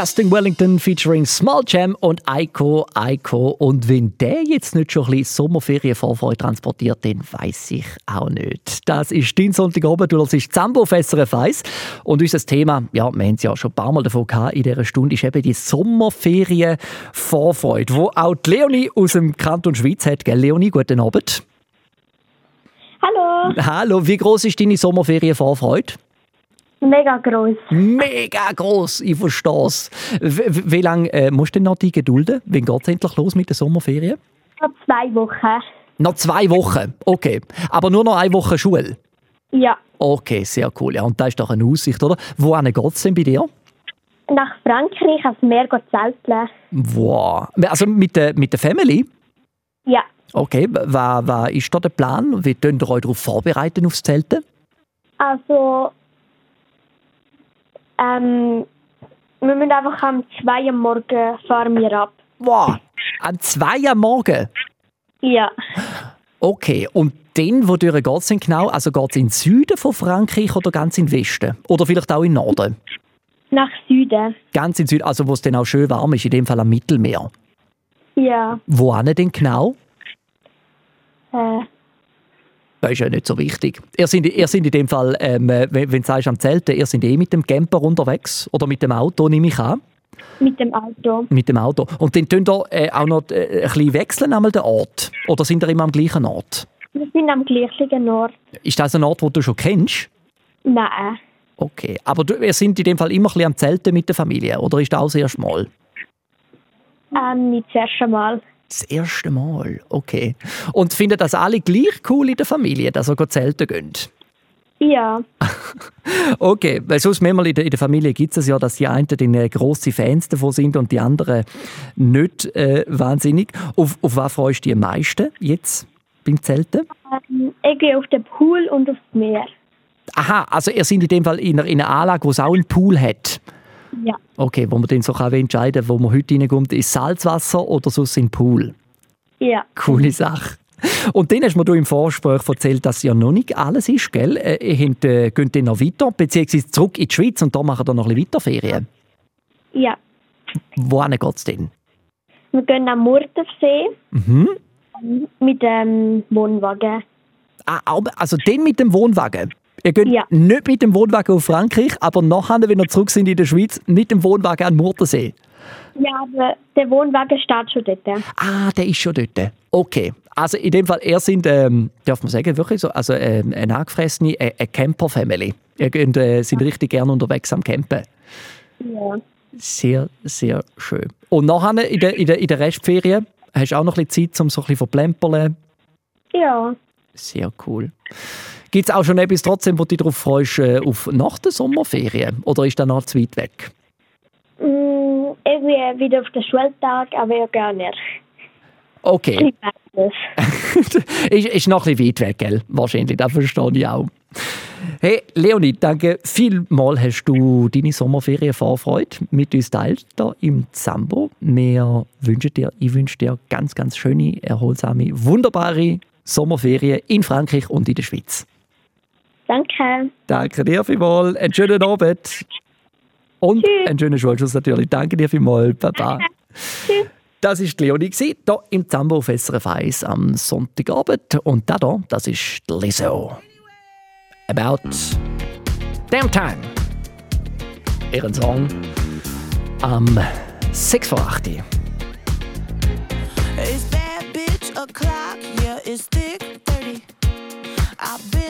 Justin 0.00 0.30
Wellington 0.30 0.78
featuring 0.78 1.26
Small 1.26 1.62
Jam 1.66 1.94
und 2.00 2.26
Eiko 2.26 2.86
Eiko. 2.94 3.48
Und 3.58 3.86
wenn 3.86 4.16
der 4.16 4.44
jetzt 4.44 4.74
nicht 4.74 4.92
schon 4.92 5.04
ein 5.04 5.10
bisschen 5.10 5.44
Sommerferienvorfreude 5.44 6.38
transportiert, 6.38 7.04
dann 7.04 7.20
weiß 7.30 7.72
ich 7.72 7.84
auch 8.06 8.30
nicht. 8.30 8.88
Das 8.88 9.12
ist 9.12 9.38
dein 9.38 9.52
Sonntagabend, 9.52 10.10
du 10.10 10.16
hörst 10.16 10.54
Zambo 10.54 10.86
SRF 10.86 11.34
1. 11.34 11.62
Und 12.04 12.22
unser 12.22 12.38
Thema, 12.38 12.82
ja, 12.94 13.12
wir 13.12 13.26
haben 13.26 13.34
es 13.34 13.42
ja 13.42 13.54
schon 13.54 13.72
ein 13.72 13.74
paar 13.74 13.92
Mal 13.92 14.02
davon 14.02 14.26
gehabt, 14.26 14.54
in 14.54 14.62
dieser 14.62 14.86
Stunde, 14.86 15.16
ist 15.16 15.24
eben 15.24 15.42
die 15.42 15.52
Sommerferienvorfreude, 15.52 17.94
wo 17.94 18.10
auch 18.14 18.36
die 18.36 18.52
Leonie 18.52 18.90
aus 18.94 19.12
dem 19.12 19.36
Kanton 19.36 19.74
Schweiz 19.74 20.06
hat. 20.06 20.24
Gell, 20.24 20.38
Leonie, 20.38 20.70
guten 20.70 20.98
Abend. 20.98 21.42
Hallo. 23.02 23.52
Hallo, 23.58 24.06
wie 24.06 24.16
groß 24.16 24.46
ist 24.46 24.58
deine 24.58 24.78
Sommerferienvorfreude? 24.78 25.92
Mega 26.80 27.18
groß. 27.18 27.56
Mega 27.70 28.52
groß, 28.56 29.02
ich 29.02 29.16
verstehe 29.16 29.66
es. 29.66 29.90
Wie, 30.20 30.80
lange 30.80 31.12
äh, 31.12 31.30
musst 31.30 31.54
du 31.54 31.58
denn 31.58 31.64
noch 31.64 31.76
die 31.76 31.92
gedulden? 31.92 32.40
Wann 32.46 32.64
geht 32.64 32.82
es 32.82 32.88
endlich 32.88 33.16
los 33.16 33.34
mit 33.34 33.48
der 33.50 33.56
Sommerferien? 33.56 34.18
Vor 34.58 34.70
zwei 34.86 35.14
Wochen. 35.14 35.62
Noch 35.98 36.14
zwei 36.14 36.48
Wochen, 36.48 36.94
okay. 37.04 37.42
Aber 37.68 37.90
nur 37.90 38.04
noch 38.04 38.16
eine 38.16 38.32
Woche 38.32 38.56
Schule? 38.56 38.96
Ja. 39.52 39.76
Okay, 39.98 40.44
sehr 40.44 40.72
cool. 40.80 40.94
Ja, 40.94 41.02
und 41.02 41.20
das 41.20 41.28
ist 41.28 41.40
doch 41.40 41.50
eine 41.50 41.64
Aussicht, 41.64 42.02
oder? 42.02 42.16
Wohin 42.38 42.72
geht 42.72 42.84
es 42.84 43.02
denn 43.02 43.14
bei 43.14 43.22
dir? 43.22 43.44
Nach 44.30 44.56
Frankreich 44.62 45.24
aufs 45.26 45.42
Meer 45.42 45.66
geht 45.68 45.82
zelteln. 45.90 46.48
Wow. 46.70 47.48
Also 47.68 47.86
mit 47.86 48.16
der, 48.16 48.32
mit 48.38 48.52
der 48.52 48.60
Family? 48.60 49.04
Ja. 49.84 50.02
Okay, 50.32 50.68
was, 50.70 51.26
was 51.26 51.50
ist 51.50 51.74
da 51.74 51.80
der 51.80 51.88
Plan? 51.90 52.44
Wie 52.44 52.54
könnt 52.54 52.82
ihr 52.82 52.88
euch 52.88 53.00
darauf 53.02 53.18
vorbereiten, 53.18 53.84
aufs 53.84 54.02
Zelten? 54.02 54.44
Also, 55.18 55.90
ähm, 58.00 58.66
wir 59.40 59.54
müssen 59.54 59.72
einfach 59.72 60.02
am 60.02 60.24
2 60.42 60.64
Uhr 60.64 60.72
morgen 60.72 61.38
fahren 61.46 61.76
wir 61.76 61.92
ab. 61.92 62.12
Wow. 62.38 62.76
Am 63.20 63.38
2 63.38 63.90
am 63.90 63.98
Morgen? 63.98 64.48
Ja. 65.20 65.50
Okay, 66.40 66.88
und 66.92 67.12
dann, 67.34 67.68
wodurch 67.68 68.02
geht 68.02 68.06
es 68.06 68.26
denn 68.26 68.40
genau? 68.40 68.68
Also 68.68 68.90
geht 68.90 69.10
es 69.10 69.16
in 69.16 69.26
den 69.26 69.30
Süden 69.30 69.76
von 69.76 69.92
Frankreich 69.92 70.56
oder 70.56 70.70
ganz 70.70 70.98
in 70.98 71.06
den 71.06 71.12
Westen? 71.12 71.56
Oder 71.68 71.86
vielleicht 71.86 72.10
auch 72.12 72.22
in 72.22 72.30
den 72.30 72.34
Norden? 72.34 72.76
Nach 73.50 73.70
Süden. 73.88 74.34
Ganz 74.52 74.78
in 74.78 74.84
den 74.84 74.88
Süden, 74.88 75.04
also 75.04 75.26
wo 75.26 75.34
es 75.34 75.42
dann 75.42 75.56
auch 75.56 75.64
schön 75.64 75.88
warm 75.90 76.12
ist, 76.14 76.24
in 76.24 76.30
dem 76.30 76.46
Fall 76.46 76.60
am 76.60 76.68
Mittelmeer. 76.68 77.30
Ja. 78.14 78.58
Wo 78.66 78.94
denn 79.02 79.32
genau? 79.32 79.74
Äh, 81.32 81.60
Das 82.80 82.92
ist 82.92 82.98
ja 83.00 83.08
nicht 83.08 83.26
so 83.26 83.36
wichtig. 83.36 83.80
Ihr 83.96 84.06
seid, 84.06 84.26
ihr 84.26 84.48
seid 84.48 84.64
in 84.64 84.70
dem 84.70 84.88
Fall, 84.88 85.16
ähm, 85.20 85.50
äh, 85.50 85.66
wenn, 85.70 85.92
wenn 85.92 86.02
du 86.02 86.06
sagst 86.06 86.28
am 86.28 86.38
Zelten, 86.38 86.76
ihr 86.76 86.86
seid 86.86 87.04
eh 87.04 87.16
mit 87.16 87.32
dem 87.32 87.46
Camper 87.46 87.82
unterwegs 87.82 88.48
oder 88.52 88.66
mit 88.66 88.82
dem 88.82 88.92
Auto, 88.92 89.28
nehme 89.28 89.48
ich 89.48 89.58
an. 89.58 89.80
mit 90.38 90.58
dem 90.58 90.72
Auto. 90.72 91.26
Mit 91.28 91.48
dem 91.48 91.58
Auto. 91.58 91.86
Und 91.98 92.16
dann 92.16 92.28
könnt 92.28 92.48
ihr 92.48 92.64
äh, 92.70 92.90
auch 92.90 93.06
noch 93.06 93.22
äh, 93.30 93.62
ein 93.62 93.62
bisschen 93.62 93.92
wechseln, 93.92 94.32
einmal 94.32 94.50
den 94.50 94.62
Ort. 94.62 95.12
Oder 95.28 95.44
sind 95.44 95.62
ihr 95.62 95.68
immer 95.68 95.84
am 95.84 95.92
gleichen 95.92 96.24
Ort? 96.24 96.66
Wir 96.92 97.06
sind 97.12 97.28
am 97.28 97.44
gleichen 97.44 98.08
Ort. 98.08 98.32
Ist 98.62 98.78
das 98.78 98.94
ein 98.94 99.04
Ort, 99.04 99.20
den 99.22 99.32
du 99.32 99.42
schon 99.42 99.56
kennst? 99.56 100.08
Nein. 100.64 101.18
Okay. 101.56 101.98
Aber 102.04 102.24
du, 102.24 102.34
ihr 102.34 102.54
seid 102.54 102.78
in 102.78 102.84
dem 102.84 102.98
Fall 102.98 103.12
immer 103.12 103.28
ein 103.28 103.32
bisschen 103.34 103.46
am 103.46 103.56
Zelten 103.56 103.92
mit 103.92 104.08
der 104.08 104.14
Familie, 104.14 104.58
oder 104.58 104.78
ist 104.80 104.92
das 104.92 105.00
auch 105.00 105.04
das 105.06 105.14
erste 105.16 105.40
Mal? 105.40 105.66
Ähm, 107.14 107.50
nicht 107.50 107.66
das 107.68 107.90
erste 107.90 108.06
Mal. 108.08 108.40
Das 108.70 108.84
erste 108.84 109.30
Mal, 109.30 109.80
okay. 109.88 110.36
Und 110.72 110.94
findet 110.94 111.20
das 111.20 111.34
alle 111.34 111.60
gleich 111.60 112.00
cool 112.08 112.30
in 112.30 112.36
der 112.36 112.46
Familie, 112.46 112.92
dass 112.92 113.08
ihr 113.08 113.28
zelten 113.28 113.66
geht? 113.66 114.10
Ja. 114.78 115.20
Okay, 116.38 116.80
weil 116.86 116.98
sonst 116.98 117.20
manchmal 117.20 117.48
in 117.48 117.54
der, 117.54 117.64
in 117.64 117.70
der 117.70 117.78
Familie 117.78 118.12
gibt 118.12 118.36
es 118.36 118.46
ja, 118.46 118.58
dass 118.58 118.76
die 118.76 118.88
einen 118.88 119.06
dann 119.06 119.34
äh, 119.34 119.48
grosse 119.48 119.92
Fans 119.92 120.28
davon 120.28 120.52
sind 120.52 120.76
und 120.76 120.90
die 120.90 120.98
anderen 120.98 121.44
nicht 121.96 122.46
äh, 122.56 122.84
wahnsinnig. 122.88 123.52
Auf, 123.76 123.98
auf 124.02 124.16
was 124.16 124.32
freust 124.32 124.64
du 124.64 124.68
dich 124.68 124.72
am 124.72 124.80
meisten 124.80 125.28
jetzt 125.38 125.86
beim 126.24 126.42
Zelten? 126.42 126.88
Ähm, 127.12 127.54
ich 127.62 127.78
gehe 127.78 127.96
auf 127.96 128.06
den 128.08 128.24
Pool 128.24 128.68
und 128.70 128.88
aufs 128.88 128.98
Meer. 129.12 129.46
Aha, 130.14 130.44
also 130.50 130.70
ihr 130.70 130.84
seid 130.84 131.02
in 131.02 131.08
dem 131.08 131.24
Fall 131.24 131.38
in 131.38 131.60
einer, 131.60 131.68
in 131.68 131.80
einer 131.80 131.90
Anlage, 131.90 132.24
wo 132.24 132.30
es 132.30 132.40
auch 132.40 132.54
einen 132.54 132.64
Pool 132.64 132.98
hat. 132.98 133.40
Ja. 134.04 134.14
Okay, 134.36 134.66
wo 134.70 134.78
man 134.78 134.86
dann 134.86 135.02
so 135.02 135.12
kann 135.12 135.32
entscheiden 135.32 135.88
wo 135.88 135.98
man 135.98 136.12
heute 136.12 136.34
reinkommt, 136.34 136.72
ist 136.72 136.92
Salzwasser 136.92 137.66
oder 137.66 137.90
sonst 137.90 138.16
in 138.16 138.26
den 138.26 138.30
Pool. 138.30 138.74
Ja. 139.40 139.64
Coole 139.74 140.10
Sache. 140.12 140.56
Und 141.12 141.30
dann 141.30 141.42
hast 141.42 141.54
du 141.56 141.62
mir 141.72 141.76
im 141.78 141.84
Vorgespräch 141.84 142.48
erzählt, 142.48 142.86
dass 142.86 143.02
ja 143.02 143.12
noch 143.12 143.32
nicht 143.32 143.56
alles 143.56 143.88
ist, 143.88 144.12
gell? 144.12 144.36
Äh, 144.38 144.56
Ihr 144.64 144.94
äh, 145.04 145.30
geht 145.30 145.54
dann 145.56 145.64
noch 145.64 145.80
weiter, 145.80 146.10
beziehungsweise 146.10 146.70
zurück 146.70 146.98
in 146.98 147.06
die 147.08 147.14
Schweiz 147.14 147.42
und 147.42 147.54
da 147.54 147.62
machen 147.62 147.84
ihr 147.86 147.94
noch 147.94 148.06
ein 148.08 148.14
bisschen 148.14 148.26
weiter 148.28 148.40
Ferien. 148.40 148.86
Ja. 149.72 149.96
Wohin 150.76 151.10
geht 151.12 151.36
es 151.36 151.44
denn? 151.44 151.70
Wir 152.52 152.62
gehen 152.62 152.88
am 152.88 153.00
Murtersee 153.00 153.88
Mhm. 154.10 154.48
mit 155.40 155.62
dem 155.62 156.22
Wohnwagen. 156.30 157.02
Ah, 157.66 157.80
aber- 157.84 158.10
also 158.16 158.36
dann 158.44 158.62
mit 158.64 158.80
dem 158.80 158.92
Wohnwagen? 158.92 159.54
Ihr 159.82 159.92
geht 159.92 160.08
nicht 160.30 160.66
mit 160.66 160.82
dem 160.82 160.94
Wohnwagen 160.94 161.34
auf 161.34 161.44
Frankreich, 161.44 161.92
aber 162.00 162.22
nachher, 162.22 162.60
wenn 162.66 162.78
ihr 162.78 162.88
zurück 162.88 163.10
sind 163.10 163.28
in 163.28 163.36
der 163.36 163.46
Schweiz, 163.46 163.80
mit 163.86 164.10
dem 164.10 164.22
Wohnwagen 164.22 164.66
an 164.66 164.76
Murtensee. 164.76 165.34
Ja, 165.98 166.22
aber 166.22 166.56
der 166.76 166.90
Wohnwagen 166.90 167.38
steht 167.38 167.70
schon 167.72 167.84
dort. 167.84 168.24
Ah, 168.36 168.70
der 168.76 168.86
ist 168.86 168.98
schon 168.98 169.14
dort. 169.14 169.52
Okay. 169.70 170.12
Also 170.36 170.56
in 170.56 170.70
dem 170.70 170.86
Fall, 170.86 171.00
er 171.02 171.20
sind, 171.20 171.46
ähm, 171.46 171.90
darf 172.04 172.22
man 172.22 172.30
sagen, 172.30 172.56
wirklich 172.56 172.80
so, 172.80 172.88
also 172.88 173.12
ähm, 173.12 173.52
eine 173.54 173.76
angefressene, 173.76 174.38
äh, 174.40 174.52
eine 174.58 174.68
Camper-Family. 174.68 175.54
Ihr 175.78 175.90
geht, 175.90 176.16
äh, 176.16 176.42
sind 176.42 176.62
richtig 176.62 176.90
gerne 176.90 177.12
unterwegs 177.12 177.52
am 177.52 177.62
Campen. 177.62 178.02
Ja. 178.78 179.16
Sehr, 179.58 180.08
sehr 180.24 180.64
schön. 180.76 181.08
Und 181.28 181.46
nachher 181.46 181.88
in 181.88 182.00
der, 182.00 182.16
in 182.16 182.26
der, 182.26 182.38
in 182.38 182.46
der 182.46 182.60
Restferien 182.60 183.26
hast 183.52 183.72
du 183.72 183.76
auch 183.76 183.84
noch 183.84 183.98
ein 183.98 184.06
bisschen 184.06 184.30
Zeit, 184.30 184.40
um 184.40 184.50
so 184.50 184.60
ein 184.60 184.64
bisschen 184.64 184.76
verplempern. 184.76 185.56
Ja. 186.32 186.74
Sehr 187.14 187.52
cool. 187.66 187.90
Gibt 188.70 188.88
es 188.88 188.94
auch 188.94 189.04
schon 189.04 189.18
etwas 189.18 189.42
trotzdem, 189.42 189.78
wo 189.78 189.84
du 189.84 189.88
dich 189.88 189.98
darauf 189.98 190.16
freust, 190.16 190.58
äh, 190.60 190.78
auf 190.78 191.08
nach 191.12 191.38
der 191.38 191.50
Sommerferien? 191.50 192.42
Oder 192.44 192.64
ist 192.64 192.78
das 192.78 192.86
noch 192.86 193.04
zu 193.04 193.18
weit 193.18 193.36
weg? 193.36 193.70
Mm, 194.60 195.32
irgendwie 195.44 196.04
wieder 196.04 196.20
auf 196.20 196.30
den 196.30 196.42
Schultag, 196.42 197.08
aber 197.16 197.36
ja 197.36 197.46
gar 197.46 197.72
nicht. 197.72 197.98
Okay. 199.02 199.52
Ist, 201.30 201.48
ist 201.48 201.68
noch 201.68 201.86
ein 201.86 201.96
bisschen 201.96 202.08
weit 202.08 202.20
weg, 202.20 202.38
gell? 202.38 202.62
Wahrscheinlich, 202.68 203.16
das 203.16 203.32
verstehe 203.32 203.70
ich 203.72 203.86
auch. 203.86 204.06
Hey, 205.00 205.22
Leonie, 205.34 205.72
danke 205.72 206.20
vielmals 206.24 207.00
hast 207.00 207.24
du 207.24 207.68
deine 207.68 207.92
Sommerferien 207.92 208.52
Vorfreude 208.52 209.16
mit 209.30 209.54
uns 209.54 209.70
teilt 209.70 210.06
da 210.16 210.34
im 210.40 210.66
Zambo. 210.72 211.30
Wir 211.40 212.06
wünschen 212.20 212.54
dir, 212.54 212.72
ich 212.78 212.94
wünsche 212.94 213.18
dir 213.18 213.38
ganz, 213.48 213.74
ganz 213.74 213.96
schöne, 213.96 214.40
erholsame, 214.42 215.08
wunderbare 215.12 215.98
Sommerferien 216.24 217.00
in 217.08 217.22
Frankreich 217.22 217.68
und 217.68 217.88
in 217.88 217.94
der 217.94 218.02
Schweiz. 218.02 218.46
Danke. 219.50 220.12
Danke 220.28 220.64
dir 220.64 220.84
vielmals. 220.84 221.36
Einen 221.36 221.52
schönen 221.52 221.82
Abend. 221.82 222.46
Und 223.40 223.66
einen 223.84 223.98
schönen 223.98 224.16
Schulschluss 224.16 224.54
natürlich. 224.54 224.88
Danke 224.88 225.16
dir 225.16 225.28
vielmals. 225.28 225.76
Baba. 225.76 226.20
Das 227.40 227.60
war 227.60 227.66
die 227.66 227.84
Leonie, 227.84 228.10
hier 228.12 228.36
im 228.70 228.88
Zambo 228.88 229.16
auf 229.16 229.26
SRF 229.26 229.66
1 229.66 230.04
am 230.04 230.36
Sonntagabend. 230.36 231.34
Und 231.42 231.68
da 231.68 231.78
hier, 231.78 232.04
das 232.08 232.28
ist 232.28 232.60
die 232.70 232.74
Lizzo. 232.74 233.36
About 234.46 234.88
Damn 236.10 236.30
Time. 236.30 236.58
Ihren 238.12 238.32
Song 238.32 238.68
am 239.82 240.06
6 240.70 241.08
vor 241.08 241.18
8 241.18 241.48
Uhr. 241.48 241.54
It's 243.56 243.84
bad 243.90 244.32
bitch 244.32 244.70
o'clock, 244.76 245.38
yeah, 245.60 245.78
it's 245.84 246.06
thick 246.06 246.40
30. 246.66 247.02
I've 247.98 248.30
been 248.30 248.49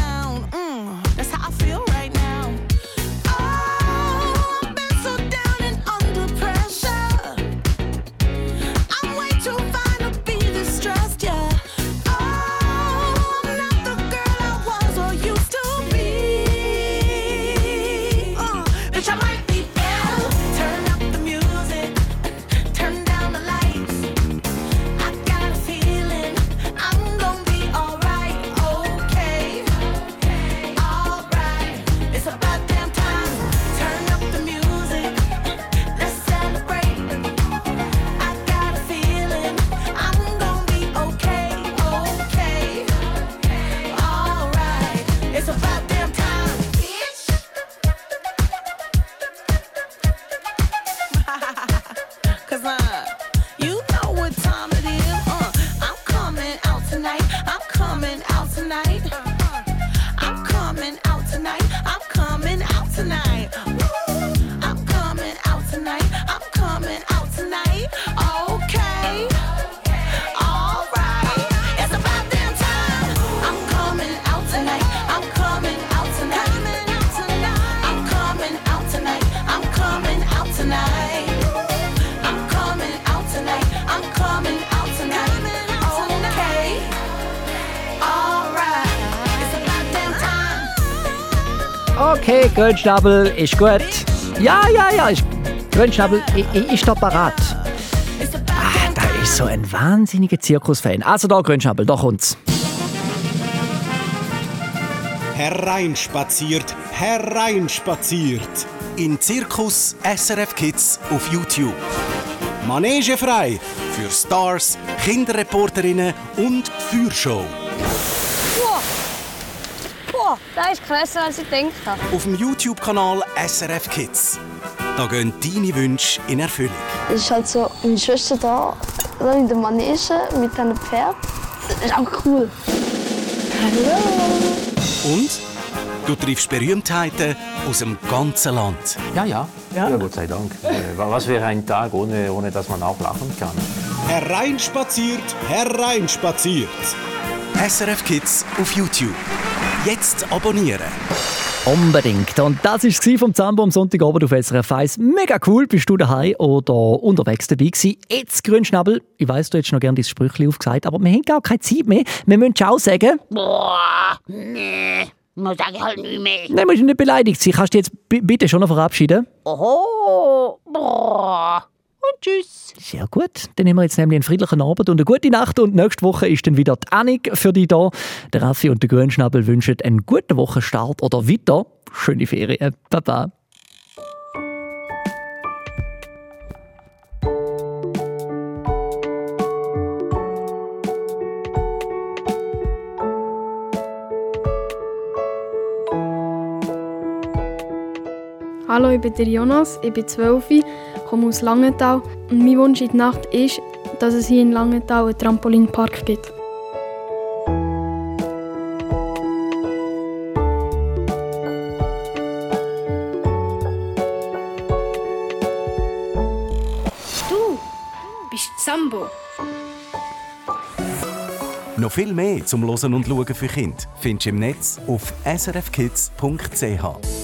Grünschnabel 92.65 93.25
ist 93.37 93.57
gut. 93.57 93.81
Ja, 94.39 94.61
ja, 94.71 94.91
ja, 94.95 95.07
ist, 95.09 95.23
Grünschnabel 95.71 96.21
i- 96.35 96.45
i- 96.55 96.75
ist 96.75 96.87
da 96.87 96.93
parat. 96.93 97.33
Ah, 98.51 98.91
da 98.93 99.01
ist 99.23 99.35
so 99.35 99.45
ein 99.45 99.69
wahnsinniger 99.71 100.39
Zirkusfan. 100.39 101.01
Also 101.01 101.27
da, 101.27 101.41
Grünschnabel, 101.41 101.87
da 101.87 101.95
kommt's. 101.95 102.37
Hereinspaziert, 105.33 106.75
hereinspaziert. 106.91 108.67
In 108.95 109.19
Zirkus 109.19 109.95
SRF 110.03 110.53
Kids 110.53 110.99
auf 111.09 111.31
YouTube. 111.33 111.73
Manege 112.67 113.17
frei 113.17 113.59
für 113.95 114.11
Stars, 114.11 114.77
Kinderreporterinnen 115.03 116.13
und 116.37 116.67
Feuershow. 116.91 117.43
Boah. 118.59 118.81
Boah, 120.11 120.37
krasser, 120.91 121.23
als 121.25 121.37
ich 121.37 121.49
gedacht 121.49 121.71
habe. 121.85 122.15
Auf 122.15 122.23
dem 122.23 122.35
YouTube-Kanal 122.35 123.23
SRF 123.47 123.89
Kids. 123.89 124.39
Da 124.97 125.07
gehen 125.07 125.33
deine 125.41 125.73
Wünsche 125.73 126.19
in 126.27 126.39
Erfüllung. 126.39 126.75
Es 127.09 127.21
ist 127.21 127.31
halt 127.31 127.47
so 127.47 127.71
meine 127.81 127.97
Schwester 127.97 128.37
da, 128.37 128.75
da 129.19 129.33
in 129.33 129.47
der 129.47 129.57
Manege 129.57 130.19
mit 130.39 130.59
einem 130.59 130.75
Pferd. 130.75 131.15
Das 131.69 131.85
ist 131.85 131.97
auch 131.97 132.25
cool. 132.25 132.49
Hallo. 133.63 135.15
Und 135.15 135.29
du 136.07 136.15
triffst 136.15 136.49
Berühmtheiten 136.49 137.37
aus 137.69 137.79
dem 137.79 137.97
ganzen 138.09 138.55
Land. 138.55 138.97
Ja, 139.15 139.23
ja. 139.23 139.47
Ja, 139.73 139.89
Gott 139.95 140.13
sei 140.13 140.27
Dank. 140.27 140.51
Äh, 140.63 140.97
Was 140.97 141.27
wäre 141.27 141.45
ein 141.45 141.65
Tag, 141.65 141.93
ohne, 141.93 142.33
ohne 142.33 142.51
dass 142.51 142.67
man 142.67 142.83
auch 142.83 142.99
lachen 142.99 143.33
kann? 143.39 143.55
Hereinspaziert, 144.07 145.23
hereinspaziert. 145.47 146.69
SRF 147.65 148.03
Kids 148.03 148.45
auf 148.59 148.73
YouTube. 148.73 149.15
Jetzt 149.83 150.31
abonnieren. 150.31 150.91
Unbedingt. 151.65 152.39
Und 152.39 152.59
das 152.61 152.83
war 152.83 153.17
vom 153.17 153.33
Zambo 153.33 153.63
am 153.63 153.71
Sonntagabend 153.71 154.23
auf 154.23 154.29
SRF 154.29 154.71
1. 154.71 154.97
Mega 154.99 155.39
cool, 155.47 155.65
bist 155.65 155.89
du 155.89 155.97
daheim 155.97 156.35
oder 156.37 157.01
unterwegs 157.01 157.47
dabei 157.47 157.65
gewesen. 157.65 157.97
Jetzt, 158.07 158.43
Grünschnabel, 158.43 159.01
ich 159.17 159.27
weiss, 159.27 159.49
du 159.49 159.57
hättest 159.57 159.73
noch 159.73 159.79
gerne 159.79 159.95
dein 159.95 160.03
Sprüchli 160.03 160.47
aufgesagt, 160.47 160.85
aber 160.85 160.99
wir 160.99 161.11
haben 161.11 161.23
gar 161.23 161.41
keine 161.41 161.61
Zeit 161.61 161.87
mehr. 161.87 162.03
Wir 162.27 162.37
müssen 162.37 162.55
Ciao 162.55 162.77
sagen. 162.77 163.19
Boah, 163.31 164.19
nee. 164.27 165.07
Man 165.33 165.57
sag 165.57 165.71
ich 165.73 165.81
halt 165.81 165.97
nicht 165.97 166.21
mehr. 166.21 166.41
Nein, 166.49 166.67
musst 166.67 166.79
du 166.79 166.85
nicht 166.85 166.97
beleidigt 166.97 167.41
sein. 167.41 167.53
Kannst 167.53 167.73
du 167.73 167.79
dich 167.81 167.87
jetzt 167.87 168.27
bitte 168.27 168.47
schon 168.47 168.59
noch 168.59 168.67
verabschieden? 168.67 169.25
Oho, 169.45 170.59
boah 170.71 171.65
und 172.01 172.21
tschüss. 172.21 172.73
Sehr 172.79 173.07
gut. 173.09 173.49
Dann 173.55 173.65
nehmen 173.65 173.79
wir 173.79 173.83
jetzt 173.83 173.97
nämlich 173.97 174.17
einen 174.17 174.23
friedlichen 174.23 174.61
Abend 174.61 174.89
und 174.89 174.97
eine 174.97 175.05
gute 175.05 175.29
Nacht. 175.29 175.59
Und 175.59 175.75
nächste 175.75 176.03
Woche 176.03 176.27
ist 176.27 176.45
dann 176.47 176.57
wieder 176.57 176.75
die 176.75 176.91
Annik 176.91 177.31
für 177.33 177.53
dich 177.53 177.67
da. 177.67 177.89
Der 178.33 178.41
Raffi 178.41 178.69
und 178.69 178.81
der 178.81 178.89
Grünschnabel 178.89 179.47
wünschen 179.47 179.77
einen 179.83 180.05
guten 180.05 180.37
Wochenstart 180.37 181.01
oder 181.01 181.27
weiter. 181.27 181.65
Schöne 181.93 182.25
Ferien. 182.25 182.75
Baba. 182.89 183.31
Hallo, 198.73 198.89
ich 198.89 199.01
bin 199.01 199.13
der 199.13 199.27
Jonas, 199.27 199.77
ich 199.83 199.91
bin 199.91 200.07
12 200.07 200.49
komme 201.11 201.27
aus 201.27 201.41
Langenthal 201.41 202.01
und 202.29 202.39
mein 202.39 202.57
Wunsch 202.57 202.79
in 202.79 202.87
der 202.87 202.95
Nacht 202.95 203.25
ist, 203.33 203.59
dass 203.99 204.13
es 204.13 204.27
hier 204.27 204.41
in 204.41 204.53
Langenthal 204.53 205.03
einen 205.03 205.17
Trampolinpark 205.17 206.05
gibt. 206.05 206.31
Du 217.29 217.59
bist 218.29 218.49
Sambo. 218.57 219.07
Noch 221.75 221.91
viel 221.91 222.13
mehr 222.13 222.45
zum 222.45 222.63
Losen 222.63 222.93
und 222.93 223.05
Schauen 223.05 223.25
für 223.25 223.47
Kinder 223.47 223.75
findest 223.99 224.27
du 224.27 224.29
im 224.29 224.39
Netz 224.39 224.79
auf 224.87 225.13
srfkids.ch. 225.25 227.20